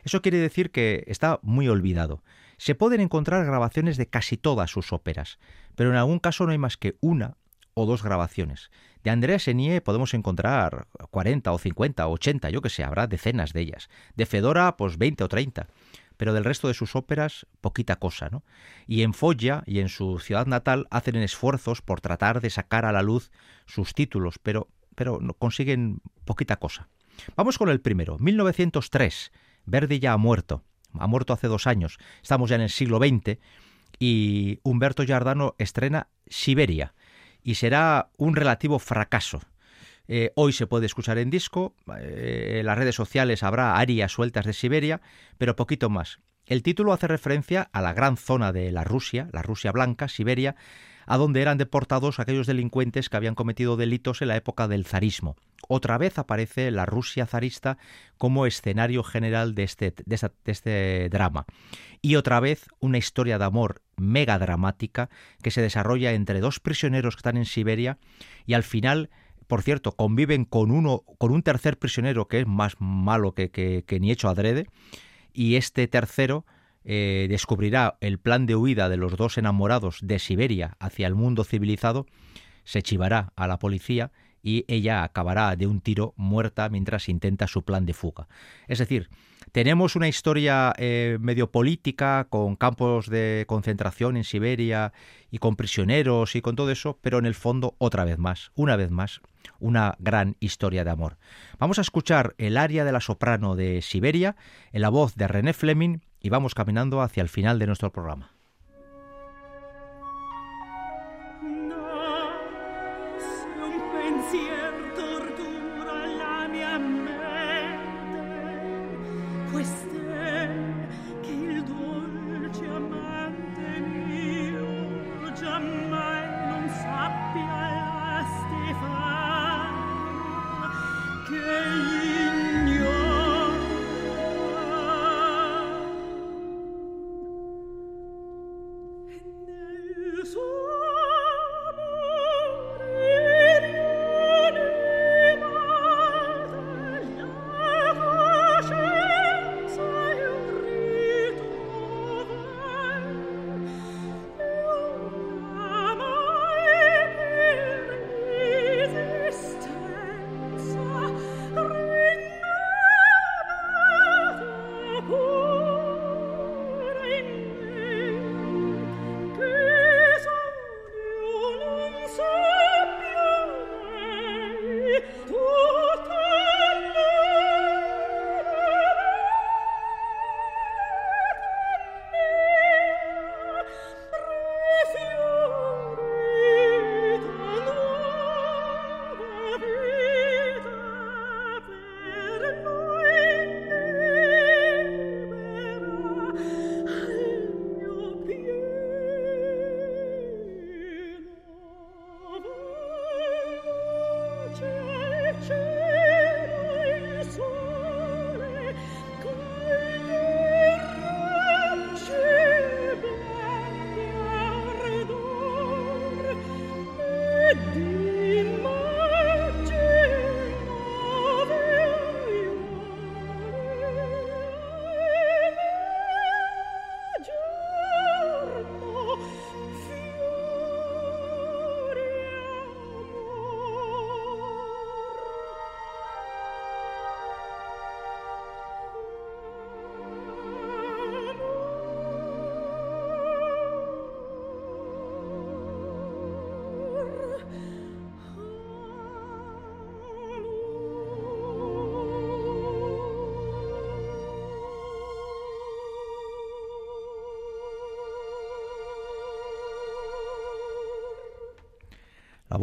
Eso 0.03 0.21
quiere 0.21 0.39
decir 0.39 0.73
que 0.73 1.05
está 1.07 1.39
muy 1.43 1.69
olvidado. 1.69 2.25
Se 2.59 2.75
pueden 2.75 3.01
encontrar 3.01 3.47
grabaciones 3.47 3.97
de 3.97 4.09
casi 4.09 4.37
todas 4.37 4.71
sus 4.71 4.93
óperas, 4.93 5.39
pero 5.77 5.91
en 5.91 5.97
algún 5.97 6.19
caso 6.19 6.45
no 6.45 6.51
hay 6.51 6.59
más 6.59 6.77
que 6.77 6.97
una 7.01 7.37
o 7.75 7.87
dos 7.87 8.03
grabaciones. 8.03 8.71
De 9.05 9.11
Andrea 9.11 9.39
Senier 9.39 9.83
podemos 9.83 10.13
encontrar 10.13 10.89
40 11.11 11.53
o 11.53 11.59
50 11.59 12.07
o 12.09 12.13
80, 12.13 12.51
yo 12.51 12.61
que 12.61 12.71
sé, 12.71 12.83
habrá 12.83 13.07
decenas 13.07 13.53
de 13.53 13.61
ellas. 13.61 13.89
De 14.17 14.27
Fedora, 14.27 14.77
pues 14.77 14.99
20 14.99 15.23
o 15.23 15.29
30 15.29 15.69
pero 16.25 16.33
del 16.33 16.45
resto 16.45 16.69
de 16.69 16.73
sus 16.73 16.97
óperas 16.97 17.47
poquita 17.61 17.97
cosa, 17.97 18.31
¿no? 18.31 18.45
Y 18.87 19.03
en 19.03 19.13
Foggia 19.13 19.63
y 19.67 19.81
en 19.81 19.91
su 19.91 20.19
ciudad 20.21 20.47
natal 20.47 20.87
hacen 20.91 21.17
esfuerzos 21.17 21.83
por 21.83 22.01
tratar 22.01 22.41
de 22.41 22.49
sacar 22.49 22.87
a 22.87 22.93
la 22.93 23.03
luz 23.03 23.31
sus 23.67 23.93
títulos, 23.93 24.39
pero, 24.43 24.69
pero 24.95 25.21
consiguen 25.39 26.01
poquita 26.25 26.57
cosa. 26.57 26.89
Vamos 27.37 27.59
con 27.59 27.69
el 27.69 27.83
primero, 27.83 28.17
1903. 28.19 29.33
Verdi 29.67 29.99
ya 29.99 30.15
ha 30.15 30.17
muerto, 30.17 30.65
ha 30.99 31.07
muerto 31.07 31.35
hace 31.35 31.47
dos 31.47 31.67
años, 31.67 31.99
estamos 32.23 32.49
ya 32.49 32.57
en 32.57 32.63
el 32.63 32.71
siglo 32.71 32.97
XX, 32.97 33.39
y 33.99 34.61
Humberto 34.63 35.05
Giardano 35.05 35.57
estrena 35.59 36.09
Siberia, 36.27 36.95
y 37.43 37.57
será 37.57 38.09
un 38.17 38.35
relativo 38.35 38.79
fracaso. 38.79 39.43
Eh, 40.07 40.33
hoy 40.37 40.53
se 40.53 40.67
puede 40.67 40.87
escuchar 40.87 41.19
en 41.19 41.31
disco, 41.31 41.75
eh, 41.99 42.59
en 42.61 42.67
las 42.67 42.77
redes 42.77 42.95
sociales 42.95 43.43
habrá 43.43 43.77
arias 43.77 44.13
sueltas 44.13 44.45
de 44.45 44.53
Siberia, 44.53 45.01
pero 45.39 45.57
poquito 45.57 45.89
más. 45.89 46.21
El 46.47 46.63
título 46.63 46.93
hace 46.93 47.09
referencia 47.09 47.71
a 47.73 47.81
la 47.81 47.95
gran 47.95 48.19
zona 48.19 48.53
de 48.53 48.71
la 48.71 48.85
Rusia, 48.85 49.29
la 49.33 49.41
Rusia 49.41 49.73
blanca, 49.73 50.09
Siberia, 50.09 50.57
a 51.07 51.17
donde 51.17 51.41
eran 51.41 51.59
deportados 51.59 52.19
aquellos 52.19 52.47
delincuentes 52.47 53.09
que 53.09 53.17
habían 53.17 53.35
cometido 53.35 53.77
delitos 53.77 54.21
en 54.21 54.29
la 54.29 54.37
época 54.37 54.69
del 54.69 54.87
zarismo. 54.87 55.37
Otra 55.69 55.97
vez 55.97 56.19
aparece 56.19 56.71
la 56.71 56.85
Rusia 56.85 57.27
zarista 57.27 57.79
como 58.19 58.45
escenario 58.45 59.03
general 59.03 59.55
de 59.55 59.63
este, 59.63 59.95
de 60.05 60.31
este 60.45 61.09
drama. 61.11 61.47
Y 62.03 62.17
otra 62.17 62.41
vez 62.41 62.67
una 62.81 62.99
historia 62.99 63.39
de 63.39 63.45
amor 63.45 63.83
mega 63.97 64.39
dramática 64.39 65.09
que 65.43 65.51
se 65.51 65.63
desarrolla 65.63 66.13
entre 66.13 66.41
dos 66.41 66.61
prisioneros 66.61 67.17
que 67.17 67.21
están 67.21 67.39
en 67.39 67.47
Siberia 67.47 67.99
y 68.45 68.53
al 68.53 68.63
final 68.63 69.09
por 69.47 69.63
cierto, 69.63 69.93
conviven 69.93 70.45
con 70.45 70.71
uno, 70.71 71.03
con 71.19 71.33
un 71.33 71.43
tercer 71.43 71.79
prisionero 71.79 72.29
que 72.29 72.41
es 72.41 72.47
más 72.47 72.77
malo 72.79 73.33
que, 73.33 73.51
que, 73.51 74.01
ni 74.01 74.11
hecho 74.11 74.29
adrede, 74.29 74.67
y 75.33 75.57
este 75.57 75.89
tercero 75.89 76.45
eh, 76.85 77.27
descubrirá 77.29 77.97
el 78.01 78.19
plan 78.19 78.47
de 78.47 78.57
huida 78.57 78.89
de 78.89 78.97
los 78.97 79.17
dos 79.17 79.39
enamorados 79.39 79.99
de 80.03 80.19
Siberia 80.19 80.77
hacia 80.79 81.07
el 81.07 81.15
mundo 81.15 81.45
civilizado, 81.45 82.07
se 82.65 82.83
chivará 82.83 83.33
a 83.37 83.47
la 83.47 83.59
policía 83.59 84.13
y 84.43 84.65
ella 84.69 85.03
acabará 85.03 85.57
de 85.57 85.67
un 85.67 85.81
tiro 85.81 86.13
muerta 86.17 86.69
mientras 86.69 87.09
intenta 87.09 87.47
su 87.47 87.63
plan 87.63 87.87
de 87.87 87.95
fuga. 87.95 88.29
Es 88.69 88.79
decir, 88.79 89.09
tenemos 89.55 89.95
una 89.95 90.09
historia 90.09 90.75
eh, 90.79 91.17
medio 91.21 91.53
política 91.53 92.27
con 92.29 92.57
campos 92.57 93.09
de 93.09 93.45
concentración 93.47 94.17
en 94.17 94.25
Siberia 94.25 94.93
y 95.31 95.39
con 95.39 95.55
prisioneros 95.55 96.35
y 96.35 96.43
con 96.43 96.57
todo 96.57 96.73
eso, 96.73 96.99
pero 97.01 97.21
en 97.21 97.25
el 97.25 97.37
fondo 97.37 97.77
otra 97.79 98.05
vez 98.05 98.19
más, 98.19 98.51
una 98.57 98.75
vez 98.75 98.91
más, 98.91 99.21
una 99.61 99.95
gran 100.01 100.35
historia 100.41 100.83
de 100.83 100.91
amor. 100.91 101.19
Vamos 101.61 101.79
a 101.79 101.83
escuchar 101.83 102.35
el 102.37 102.57
aria 102.57 102.85
de 102.85 102.91
la 102.91 103.01
soprano 103.01 103.55
de 103.55 103.81
Siberia 103.81 104.35
en 104.73 104.83
la 104.83 104.89
voz 104.89 105.15
de 105.15 105.29
René 105.29 105.53
Fleming 105.53 105.99
y 106.19 106.31
vamos 106.31 106.57
caminando 106.57 107.01
hacia 107.01 107.23
el 107.23 107.29
final 107.29 107.61
de 107.61 107.69
nuestro 107.69 107.93
programa. 107.93 108.34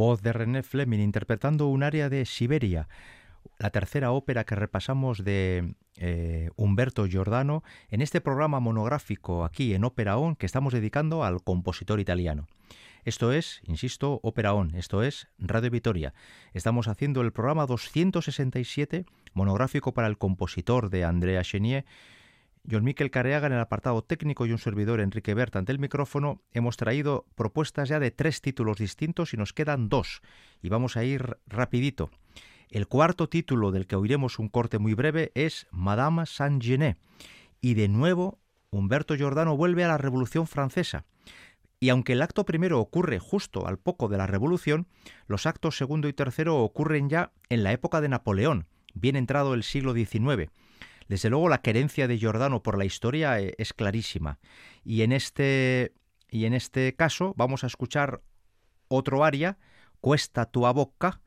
Voz 0.02 0.24
de 0.24 0.34
René 0.34 0.64
Fleming 0.64 0.97
interpretando 0.97 1.68
un 1.68 1.84
área 1.84 2.10
de 2.10 2.26
Siberia, 2.26 2.88
la 3.60 3.70
tercera 3.70 4.12
ópera 4.12 4.45
que 4.45 4.56
repasamos 4.56 5.24
de 5.24 5.76
eh, 5.97 6.49
Humberto 6.56 7.06
Giordano 7.06 7.64
en 7.91 8.02
este 8.02 8.20
programa 8.20 8.60
monográfico 8.60 9.45
aquí 9.45 9.76
en 9.76 9.84
Ópera 9.84 10.18
On 10.18 10.36
que 10.36 10.47
estamos 10.47 10.74
dedicando 10.74 11.24
al 11.24 11.43
compositor 11.43 11.99
italiano. 11.99 12.47
Esto 13.06 13.32
es, 13.32 13.62
insisto, 13.68 14.20
Ópera 14.24 14.56
On, 14.56 14.74
esto 14.74 15.04
es 15.04 15.28
Radio 15.38 15.70
Vitoria. 15.70 16.16
Estamos 16.56 16.88
haciendo 16.88 17.22
el 17.22 17.32
programa 17.32 17.68
267 17.68 19.06
monográfico 19.36 19.93
para 19.93 20.08
el 20.08 20.18
compositor 20.18 20.89
de 20.89 21.06
Andrea 21.06 21.43
Chenier 21.43 21.86
John 22.70 22.84
Miquel 22.84 23.09
Careaga 23.09 23.47
en 23.47 23.53
el 23.53 23.59
apartado 23.59 24.03
técnico 24.03 24.45
y 24.45 24.51
un 24.51 24.59
servidor 24.59 25.01
Enrique 25.01 25.34
Berta 25.34 25.59
ante 25.59 25.72
el 25.72 25.80
micrófono 25.80 26.41
hemos 26.51 26.78
traído 26.78 27.26
propuestas 27.36 27.89
ya 27.89 27.99
de 27.99 28.12
tres 28.12 28.41
títulos 28.41 28.78
distintos 28.78 29.34
y 29.34 29.38
nos 29.38 29.53
quedan 29.53 29.89
dos 29.89 30.22
y 30.62 30.70
vamos 30.70 30.95
a 30.95 31.03
ir 31.03 31.38
rapidito. 31.47 32.12
El 32.70 32.88
cuarto 32.88 33.28
título 33.28 33.72
del 33.72 33.88
que 33.88 33.95
oiremos 33.95 34.38
un 34.38 34.47
corte 34.47 34.78
muy 34.78 34.93
breve 34.93 35.32
es 35.34 35.68
Madame 35.72 36.26
Saint-Genet 36.26 36.97
y 37.62 37.74
de 37.74 37.88
nuevo 37.88 38.39
Humberto 38.70 39.16
Giordano 39.16 39.57
vuelve 39.57 39.84
a 39.84 39.89
la 39.89 39.97
Revolución 39.97 40.47
Francesa. 40.47 41.05
Y 41.80 41.89
aunque 41.89 42.14
el 42.14 42.22
acto 42.22 42.45
primero 42.45 42.80
ocurre 42.80 43.18
justo 43.18 43.66
al 43.66 43.80
poco 43.80 44.07
de 44.07 44.18
la 44.18 44.28
Revolución, 44.28 44.88
los 45.26 45.47
actos 45.47 45.76
segundo 45.76 46.07
y 46.07 46.14
tercero 46.14 46.59
ocurren 46.59 47.09
ya 47.09 47.32
en 47.49 47.64
la 47.64 47.72
época 47.72 48.01
de 48.01 48.09
Napoleón, 48.09 48.68
bien 48.93 49.16
entrado 49.16 49.55
el 49.55 49.64
siglo 49.64 49.93
XIX 49.93 50.51
desde 51.12 51.30
luego 51.30 51.49
la 51.49 51.62
querencia 51.62 52.07
de 52.07 52.18
Giordano 52.18 52.64
por 52.64 52.78
la 52.78 52.86
historia 52.86 53.38
eh, 53.41 53.53
es 53.57 53.74
clarísima. 53.74 54.39
Y 54.86 55.01
en 55.01 55.12
este, 55.12 55.91
y 56.30 56.45
en 56.45 56.53
este 56.53 56.95
caso 56.95 57.34
vamos 57.36 57.66
a 57.66 57.68
escuchar 57.68 58.22
otro 58.88 59.26
aria, 59.26 59.57
Cuesta 59.99 60.45
tua 60.45 60.72
boca, 60.72 61.20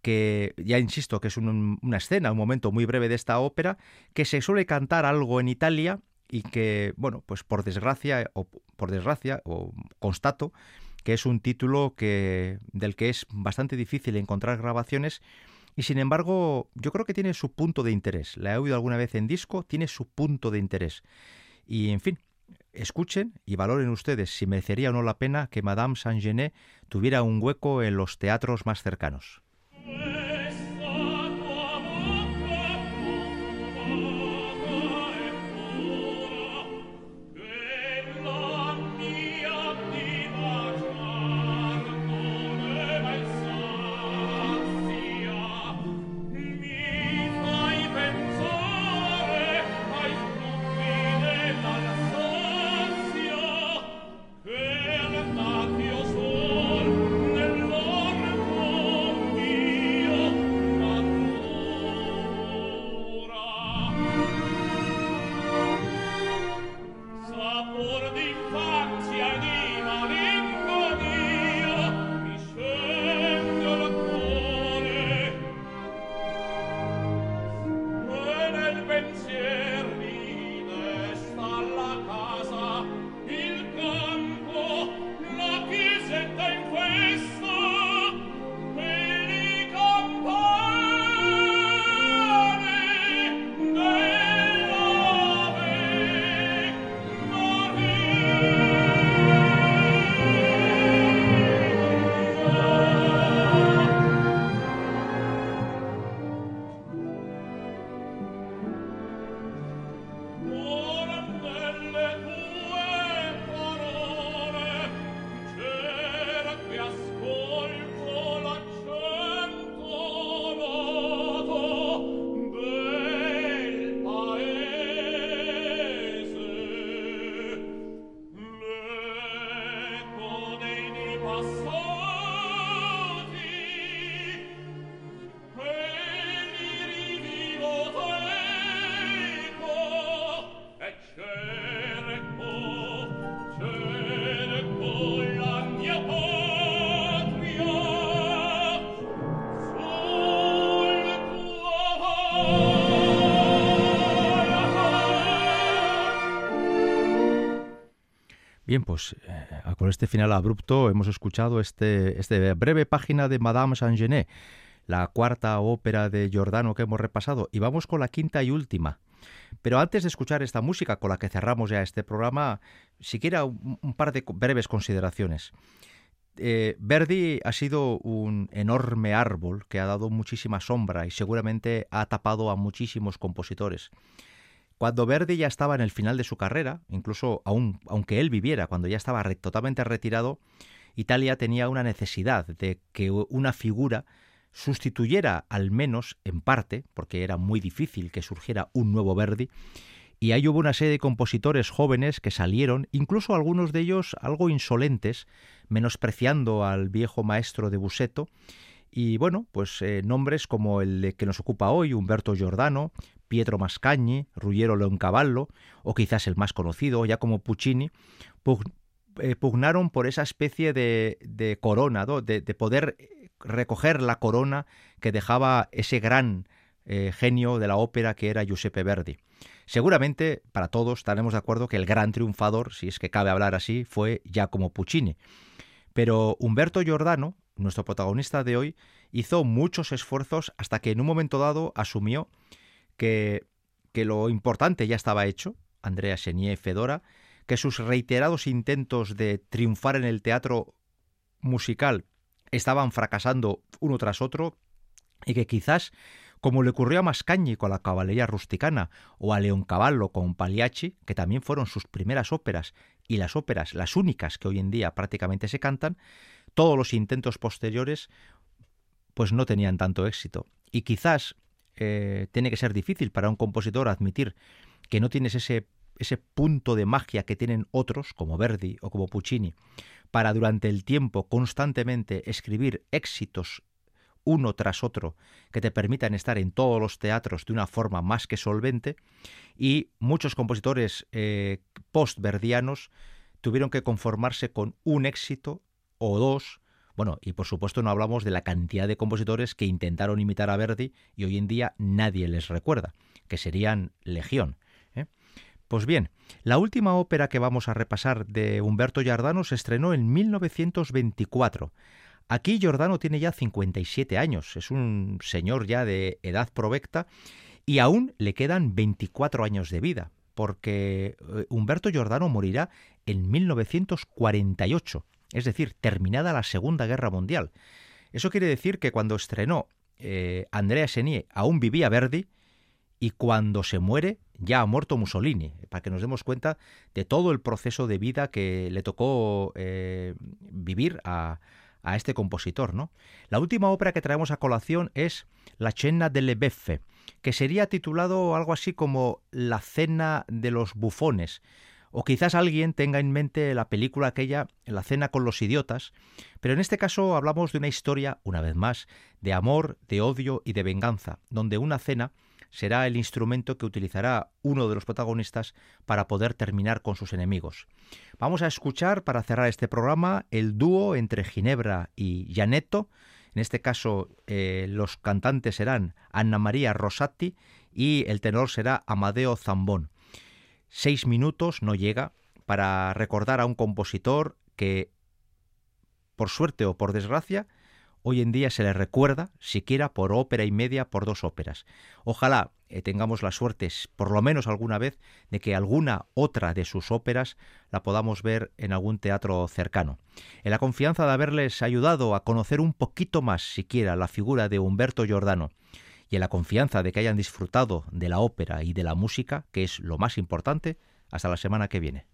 que 0.00 0.54
ya 0.56 0.78
insisto 0.78 1.20
que 1.20 1.28
es 1.28 1.36
una 1.36 1.96
escena, 1.98 2.32
un 2.32 2.38
momento 2.38 2.72
muy 2.72 2.86
breve 2.86 3.10
de 3.10 3.16
esta 3.16 3.38
ópera, 3.38 3.76
que 4.14 4.24
se 4.24 4.40
suele 4.40 4.64
cantar 4.64 5.04
algo 5.04 5.40
en 5.40 5.48
Italia 5.48 6.00
y 6.30 6.40
que, 6.40 6.94
bueno, 6.96 7.22
pues 7.26 7.44
por 7.44 7.64
desgracia 7.64 8.30
o 8.32 8.48
por 8.76 8.90
desgracia 8.90 9.42
o 9.44 9.74
constato 9.98 10.54
que 11.04 11.12
es 11.12 11.26
un 11.26 11.40
título 11.40 11.94
que 11.96 12.58
del 12.72 12.96
que 12.96 13.08
es 13.08 13.26
bastante 13.30 13.76
difícil 13.76 14.16
encontrar 14.16 14.58
grabaciones 14.58 15.22
y 15.78 15.84
sin 15.84 15.98
embargo, 15.98 16.68
yo 16.74 16.90
creo 16.90 17.04
que 17.04 17.14
tiene 17.14 17.32
su 17.34 17.52
punto 17.52 17.84
de 17.84 17.92
interés. 17.92 18.36
La 18.36 18.52
he 18.52 18.58
oído 18.58 18.74
alguna 18.74 18.96
vez 18.96 19.14
en 19.14 19.28
disco, 19.28 19.62
tiene 19.62 19.86
su 19.86 20.08
punto 20.08 20.50
de 20.50 20.58
interés. 20.58 21.04
Y 21.68 21.90
en 21.90 22.00
fin, 22.00 22.18
escuchen 22.72 23.34
y 23.46 23.54
valoren 23.54 23.88
ustedes 23.90 24.36
si 24.36 24.44
merecería 24.44 24.90
o 24.90 24.92
no 24.92 25.04
la 25.04 25.18
pena 25.18 25.46
que 25.46 25.62
Madame 25.62 25.94
Saint-Genet 25.94 26.52
tuviera 26.88 27.22
un 27.22 27.40
hueco 27.40 27.84
en 27.84 27.96
los 27.96 28.18
teatros 28.18 28.66
más 28.66 28.82
cercanos. 28.82 29.40
Bien, 158.68 158.84
pues 158.84 159.16
eh, 159.26 159.46
con 159.78 159.88
este 159.88 160.06
final 160.06 160.30
abrupto 160.30 160.90
hemos 160.90 161.08
escuchado 161.08 161.58
este, 161.58 162.20
este 162.20 162.52
breve 162.52 162.84
página 162.84 163.26
de 163.26 163.38
Madame 163.38 163.74
Saint-Genet, 163.74 164.28
la 164.84 165.06
cuarta 165.06 165.58
ópera 165.60 166.10
de 166.10 166.28
Giordano 166.28 166.74
que 166.74 166.82
hemos 166.82 167.00
repasado, 167.00 167.48
y 167.50 167.60
vamos 167.60 167.86
con 167.86 168.00
la 168.00 168.08
quinta 168.08 168.42
y 168.42 168.50
última. 168.50 168.98
Pero 169.62 169.78
antes 169.78 170.02
de 170.02 170.08
escuchar 170.08 170.42
esta 170.42 170.60
música 170.60 170.98
con 170.98 171.08
la 171.08 171.16
que 171.16 171.30
cerramos 171.30 171.70
ya 171.70 171.80
este 171.80 172.04
programa, 172.04 172.60
siquiera 173.00 173.46
un, 173.46 173.94
par 173.96 174.12
de 174.12 174.22
breves 174.26 174.68
consideraciones. 174.68 175.52
Eh, 176.36 176.76
Verdi 176.78 177.40
ha 177.44 177.52
sido 177.52 177.96
un 178.00 178.50
enorme 178.52 179.14
árbol 179.14 179.64
que 179.68 179.80
ha 179.80 179.86
dado 179.86 180.10
muchísima 180.10 180.60
sombra 180.60 181.06
y 181.06 181.10
seguramente 181.10 181.86
ha 181.90 182.04
tapado 182.04 182.50
a 182.50 182.56
muchísimos 182.56 183.16
compositores. 183.16 183.90
Cuando 184.78 185.06
Verdi 185.06 185.36
ya 185.36 185.48
estaba 185.48 185.74
en 185.74 185.80
el 185.80 185.90
final 185.90 186.16
de 186.16 186.24
su 186.24 186.36
carrera, 186.36 186.80
incluso 186.88 187.42
aun, 187.44 187.80
aunque 187.88 188.20
él 188.20 188.30
viviera, 188.30 188.68
cuando 188.68 188.86
ya 188.86 188.96
estaba 188.96 189.22
totalmente 189.34 189.82
retirado, 189.82 190.38
Italia 190.94 191.36
tenía 191.36 191.68
una 191.68 191.82
necesidad 191.82 192.46
de 192.46 192.80
que 192.92 193.10
una 193.10 193.52
figura 193.52 194.04
sustituyera 194.52 195.46
al 195.48 195.70
menos 195.70 196.16
en 196.24 196.40
parte, 196.40 196.84
porque 196.94 197.24
era 197.24 197.36
muy 197.36 197.60
difícil 197.60 198.10
que 198.10 198.22
surgiera 198.22 198.70
un 198.72 198.92
nuevo 198.92 199.14
Verdi, 199.14 199.50
y 200.20 200.32
ahí 200.32 200.48
hubo 200.48 200.58
una 200.58 200.72
serie 200.72 200.92
de 200.92 200.98
compositores 200.98 201.70
jóvenes 201.70 202.20
que 202.20 202.30
salieron, 202.30 202.88
incluso 202.90 203.34
algunos 203.34 203.72
de 203.72 203.80
ellos 203.80 204.16
algo 204.20 204.48
insolentes, 204.48 205.26
menospreciando 205.68 206.64
al 206.64 206.88
viejo 206.88 207.22
maestro 207.22 207.70
de 207.70 207.76
Buseto, 207.76 208.28
y 208.90 209.18
bueno, 209.18 209.46
pues 209.52 209.82
eh, 209.82 210.02
nombres 210.04 210.46
como 210.46 210.80
el 210.80 211.14
que 211.16 211.26
nos 211.26 211.40
ocupa 211.40 211.70
hoy, 211.70 211.92
Humberto 211.92 212.34
Giordano, 212.34 212.90
Pietro 213.28 213.58
Mascagni, 213.58 214.26
Ruggiero 214.34 214.76
Leoncavallo, 214.76 215.48
o 215.82 215.94
quizás 215.94 216.26
el 216.26 216.36
más 216.36 216.52
conocido, 216.52 217.04
ya 217.06 217.18
como 217.18 217.38
Puccini, 217.38 217.90
eh, 219.20 219.36
pugnaron 219.36 219.90
por 219.90 220.06
esa 220.06 220.22
especie 220.22 220.72
de, 220.72 221.58
corona, 221.60 222.06
de, 222.06 222.54
poder 222.54 222.96
recoger 223.40 224.02
la 224.02 224.18
corona 224.18 224.66
que 225.00 225.12
dejaba 225.12 225.68
ese 225.72 226.00
gran 226.00 226.48
eh, 226.84 227.12
genio 227.14 227.58
de 227.58 227.68
la 227.68 227.76
ópera 227.76 228.14
que 228.14 228.30
era 228.30 228.44
Giuseppe 228.44 228.82
Verdi. 228.82 229.18
Seguramente 229.66 230.42
para 230.52 230.68
todos 230.68 231.00
estaremos 231.00 231.34
de 231.34 231.38
acuerdo 231.38 231.68
que 231.68 231.76
el 231.76 231.84
gran 231.84 232.12
triunfador, 232.12 232.72
si 232.72 232.88
es 232.88 232.98
que 232.98 233.10
cabe 233.10 233.30
hablar 233.30 233.54
así, 233.54 233.84
fue 233.84 234.22
Giacomo 234.24 234.72
Puccini. 234.72 235.16
Pero 235.92 236.36
Humberto 236.40 236.80
Giordano, 236.80 237.34
nuestro 237.56 237.84
protagonista 237.84 238.44
de 238.44 238.56
hoy, 238.56 238.76
hizo 239.12 239.44
muchos 239.44 239.92
esfuerzos 239.92 240.52
hasta 240.56 240.78
que 240.78 240.90
en 240.90 241.00
un 241.00 241.06
momento 241.06 241.38
dado 241.38 241.72
asumió 241.76 242.28
que, 242.98 243.46
que 243.92 244.04
lo 244.04 244.28
importante 244.28 244.86
ya 244.86 244.96
estaba 244.96 245.24
hecho, 245.24 245.56
Andrea 245.80 246.16
Chenier 246.16 246.58
Fedora, 246.58 247.02
que 247.46 247.56
sus 247.56 247.78
reiterados 247.78 248.46
intentos 248.46 249.16
de 249.16 249.38
triunfar 249.38 249.96
en 249.96 250.04
el 250.04 250.20
teatro 250.20 250.74
musical 251.40 252.04
estaban 252.50 252.92
fracasando 252.92 253.62
uno 253.80 253.96
tras 253.96 254.20
otro 254.20 254.58
y 255.24 255.34
que 255.34 255.46
quizás, 255.46 255.92
como 256.40 256.62
le 256.62 256.70
ocurrió 256.70 257.00
a 257.00 257.02
Mascagni 257.02 257.56
con 257.56 257.70
la 257.70 257.80
caballería 257.80 258.26
rusticana 258.26 258.90
o 259.18 259.32
a 259.32 259.40
Leoncavallo 259.40 260.10
con 260.10 260.34
Pagliacci, 260.34 260.96
que 261.06 261.14
también 261.14 261.42
fueron 261.42 261.66
sus 261.66 261.86
primeras 261.86 262.32
óperas 262.32 262.74
y 263.06 263.16
las 263.16 263.36
óperas 263.36 263.74
las 263.74 263.96
únicas 263.96 264.36
que 264.36 264.48
hoy 264.48 264.58
en 264.58 264.70
día 264.70 264.94
prácticamente 264.94 265.48
se 265.48 265.60
cantan, 265.60 265.96
todos 266.54 266.76
los 266.76 266.92
intentos 266.92 267.38
posteriores 267.38 268.10
pues 269.14 269.32
no 269.32 269.46
tenían 269.46 269.78
tanto 269.78 270.06
éxito. 270.06 270.46
Y 270.70 270.82
quizás 270.82 271.34
eh, 271.78 272.26
tiene 272.32 272.50
que 272.50 272.56
ser 272.56 272.72
difícil 272.72 273.10
para 273.10 273.28
un 273.28 273.36
compositor 273.36 273.88
admitir 273.88 274.34
que 274.88 275.00
no 275.00 275.08
tienes 275.08 275.34
ese 275.34 275.66
ese 275.98 276.16
punto 276.16 276.76
de 276.76 276.86
magia 276.86 277.24
que 277.24 277.36
tienen 277.36 277.66
otros, 277.70 278.14
como 278.14 278.38
Verdi 278.38 278.76
o 278.80 278.90
como 278.90 279.06
Puccini, 279.06 279.54
para 280.10 280.32
durante 280.32 280.68
el 280.68 280.84
tiempo 280.84 281.28
constantemente 281.28 282.28
escribir 282.30 282.84
éxitos 282.92 283.62
uno 284.24 284.54
tras 284.54 284.84
otro 284.84 285.16
que 285.52 285.62
te 285.62 285.70
permitan 285.70 286.14
estar 286.14 286.38
en 286.38 286.52
todos 286.52 286.80
los 286.80 286.98
teatros 286.98 287.46
de 287.46 287.54
una 287.54 287.66
forma 287.66 288.02
más 288.02 288.26
que 288.26 288.36
solvente. 288.36 288.96
Y 289.56 289.90
muchos 289.98 290.34
compositores 290.34 291.06
eh, 291.12 291.62
post-verdianos 291.92 292.90
tuvieron 293.40 293.70
que 293.70 293.82
conformarse 293.82 294.52
con 294.52 294.76
un 294.84 295.06
éxito 295.06 295.62
o 295.96 296.18
dos 296.18 296.60
bueno, 296.98 297.18
y 297.20 297.32
por 297.32 297.46
supuesto 297.46 297.80
no 297.80 297.90
hablamos 297.90 298.24
de 298.24 298.32
la 298.32 298.42
cantidad 298.42 298.88
de 298.88 298.96
compositores 298.96 299.54
que 299.54 299.66
intentaron 299.66 300.18
imitar 300.18 300.50
a 300.50 300.56
Verdi 300.56 300.92
y 301.14 301.22
hoy 301.22 301.38
en 301.38 301.46
día 301.46 301.74
nadie 301.78 302.26
les 302.26 302.48
recuerda, 302.48 302.92
que 303.28 303.38
serían 303.38 303.92
legión. 304.02 304.56
Pues 305.68 305.86
bien, 305.86 306.08
la 306.42 306.58
última 306.58 306.94
ópera 306.94 307.28
que 307.28 307.38
vamos 307.38 307.68
a 307.68 307.74
repasar 307.74 308.26
de 308.26 308.62
Humberto 308.62 309.02
Giordano 309.02 309.44
se 309.44 309.54
estrenó 309.54 309.94
en 309.94 310.12
1924. 310.12 311.72
Aquí 312.26 312.58
Giordano 312.58 312.98
tiene 312.98 313.20
ya 313.20 313.30
57 313.30 314.18
años, 314.18 314.56
es 314.56 314.72
un 314.72 315.18
señor 315.22 315.68
ya 315.68 315.84
de 315.84 316.18
edad 316.24 316.48
provecta 316.52 317.06
y 317.64 317.78
aún 317.78 318.12
le 318.18 318.34
quedan 318.34 318.74
24 318.74 319.44
años 319.44 319.70
de 319.70 319.80
vida, 319.80 320.10
porque 320.34 321.16
eh, 321.20 321.46
Humberto 321.48 321.90
Giordano 321.90 322.28
morirá 322.28 322.70
en 323.06 323.30
1948, 323.30 325.04
es 325.32 325.44
decir, 325.44 325.74
terminada 325.80 326.32
la 326.32 326.42
Segunda 326.42 326.86
Guerra 326.86 327.10
Mundial. 327.10 327.50
Eso 328.12 328.30
quiere 328.30 328.46
decir 328.46 328.78
que 328.78 328.92
cuando 328.92 329.16
estrenó 329.16 329.68
eh, 329.98 330.46
Andrea 330.52 330.86
Chenier 330.86 331.26
aún 331.30 331.60
vivía 331.60 331.88
Verdi 331.88 332.26
y 333.00 333.10
cuando 333.10 333.62
se 333.62 333.78
muere 333.78 334.18
ya 334.38 334.60
ha 334.60 334.66
muerto 334.66 334.96
Mussolini, 334.96 335.52
para 335.68 335.82
que 335.82 335.90
nos 335.90 336.00
demos 336.00 336.24
cuenta 336.24 336.58
de 336.94 337.04
todo 337.04 337.32
el 337.32 337.40
proceso 337.40 337.86
de 337.86 337.98
vida 337.98 338.30
que 338.30 338.68
le 338.70 338.82
tocó 338.82 339.52
eh, 339.56 340.14
vivir 340.40 341.00
a, 341.04 341.40
este 341.94 342.12
compositor. 342.12 342.74
¿no? 342.74 342.92
La 343.30 343.38
última 343.38 343.70
ópera 343.70 343.92
que 343.92 344.02
traemos 344.02 344.30
a 344.30 344.36
colación 344.36 344.90
es 344.94 345.26
La 345.56 345.72
Cena 345.72 346.10
delle 346.10 346.34
Beffe, 346.34 346.82
que 347.22 347.32
sería 347.32 347.66
titulado 347.66 348.36
algo 348.36 348.52
así 348.52 348.74
como 348.74 349.22
La 349.30 349.60
Cena 349.60 350.26
de 350.28 350.50
los 350.50 350.74
Bufones. 350.74 351.40
O 351.90 352.04
quizás 352.04 352.34
alguien 352.34 352.74
tenga 352.74 352.98
en 352.98 353.12
mente 353.12 353.54
la 353.54 353.68
película 353.68 354.08
aquella, 354.08 354.48
La 354.66 354.82
Cena 354.82 355.08
con 355.08 355.24
los 355.24 355.40
Idiotas, 355.42 355.92
pero 356.40 356.54
en 356.54 356.60
este 356.60 356.78
caso 356.78 357.16
hablamos 357.16 357.52
de 357.52 357.58
una 357.58 357.68
historia, 357.68 358.18
una 358.24 358.40
vez 358.40 358.54
más, 358.54 358.88
de 359.20 359.32
amor, 359.32 359.78
de 359.88 360.00
odio 360.00 360.42
y 360.44 360.52
de 360.52 360.62
venganza, 360.62 361.18
donde 361.30 361.58
una 361.58 361.78
cena 361.78 362.12
será 362.50 362.86
el 362.86 362.96
instrumento 362.96 363.58
que 363.58 363.66
utilizará 363.66 364.30
uno 364.42 364.68
de 364.68 364.74
los 364.74 364.84
protagonistas 364.84 365.54
para 365.86 366.08
poder 366.08 366.34
terminar 366.34 366.82
con 366.82 366.96
sus 366.96 367.12
enemigos. 367.12 367.66
Vamos 368.18 368.42
a 368.42 368.46
escuchar, 368.46 369.04
para 369.04 369.22
cerrar 369.22 369.48
este 369.48 369.68
programa, 369.68 370.26
el 370.30 370.56
dúo 370.56 370.96
entre 370.96 371.24
Ginebra 371.24 371.90
y 371.94 372.32
Janetto. 372.34 372.88
En 373.34 373.40
este 373.40 373.60
caso, 373.60 374.08
eh, 374.26 374.66
los 374.68 374.96
cantantes 374.96 375.56
serán 375.56 375.94
Anna 376.10 376.38
María 376.38 376.72
Rosati 376.72 377.36
y 377.72 378.04
el 378.08 378.20
tenor 378.20 378.50
será 378.50 378.82
Amadeo 378.86 379.36
Zambón. 379.36 379.90
Seis 380.68 381.06
minutos 381.06 381.62
no 381.62 381.74
llega 381.74 382.12
para 382.46 382.92
recordar 382.94 383.40
a 383.40 383.46
un 383.46 383.54
compositor 383.54 384.36
que, 384.56 384.90
por 386.16 386.28
suerte 386.28 386.64
o 386.66 386.76
por 386.76 386.92
desgracia, 386.92 387.46
hoy 388.02 388.20
en 388.20 388.32
día 388.32 388.50
se 388.50 388.62
le 388.62 388.72
recuerda 388.72 389.30
siquiera 389.38 389.92
por 389.92 390.12
ópera 390.12 390.44
y 390.44 390.50
media 390.50 390.88
por 390.88 391.04
dos 391.04 391.24
óperas. 391.24 391.66
Ojalá 392.04 392.52
eh, 392.68 392.82
tengamos 392.82 393.22
la 393.22 393.32
suerte, 393.32 393.68
por 393.96 394.10
lo 394.10 394.20
menos 394.20 394.46
alguna 394.46 394.78
vez, 394.78 394.98
de 395.30 395.40
que 395.40 395.54
alguna 395.54 396.06
otra 396.14 396.54
de 396.54 396.64
sus 396.64 396.90
óperas 396.90 397.36
la 397.70 397.82
podamos 397.82 398.22
ver 398.22 398.52
en 398.58 398.72
algún 398.72 398.98
teatro 398.98 399.46
cercano. 399.48 399.98
En 400.42 400.50
la 400.50 400.58
confianza 400.58 401.06
de 401.06 401.12
haberles 401.12 401.62
ayudado 401.62 402.14
a 402.14 402.24
conocer 402.24 402.60
un 402.60 402.74
poquito 402.74 403.22
más 403.22 403.42
siquiera 403.42 403.96
la 403.96 404.08
figura 404.08 404.48
de 404.48 404.58
Humberto 404.58 405.04
Giordano, 405.04 405.50
y 406.10 406.16
en 406.16 406.20
la 406.20 406.28
confianza 406.28 406.82
de 406.82 406.92
que 406.92 407.00
hayan 407.00 407.16
disfrutado 407.16 407.84
de 407.90 408.08
la 408.08 408.18
ópera 408.18 408.62
y 408.62 408.72
de 408.72 408.82
la 408.82 408.94
música, 408.94 409.46
que 409.52 409.64
es 409.64 409.80
lo 409.80 409.98
más 409.98 410.18
importante, 410.18 410.78
hasta 411.10 411.28
la 411.28 411.36
semana 411.36 411.68
que 411.68 411.80
viene. 411.80 412.06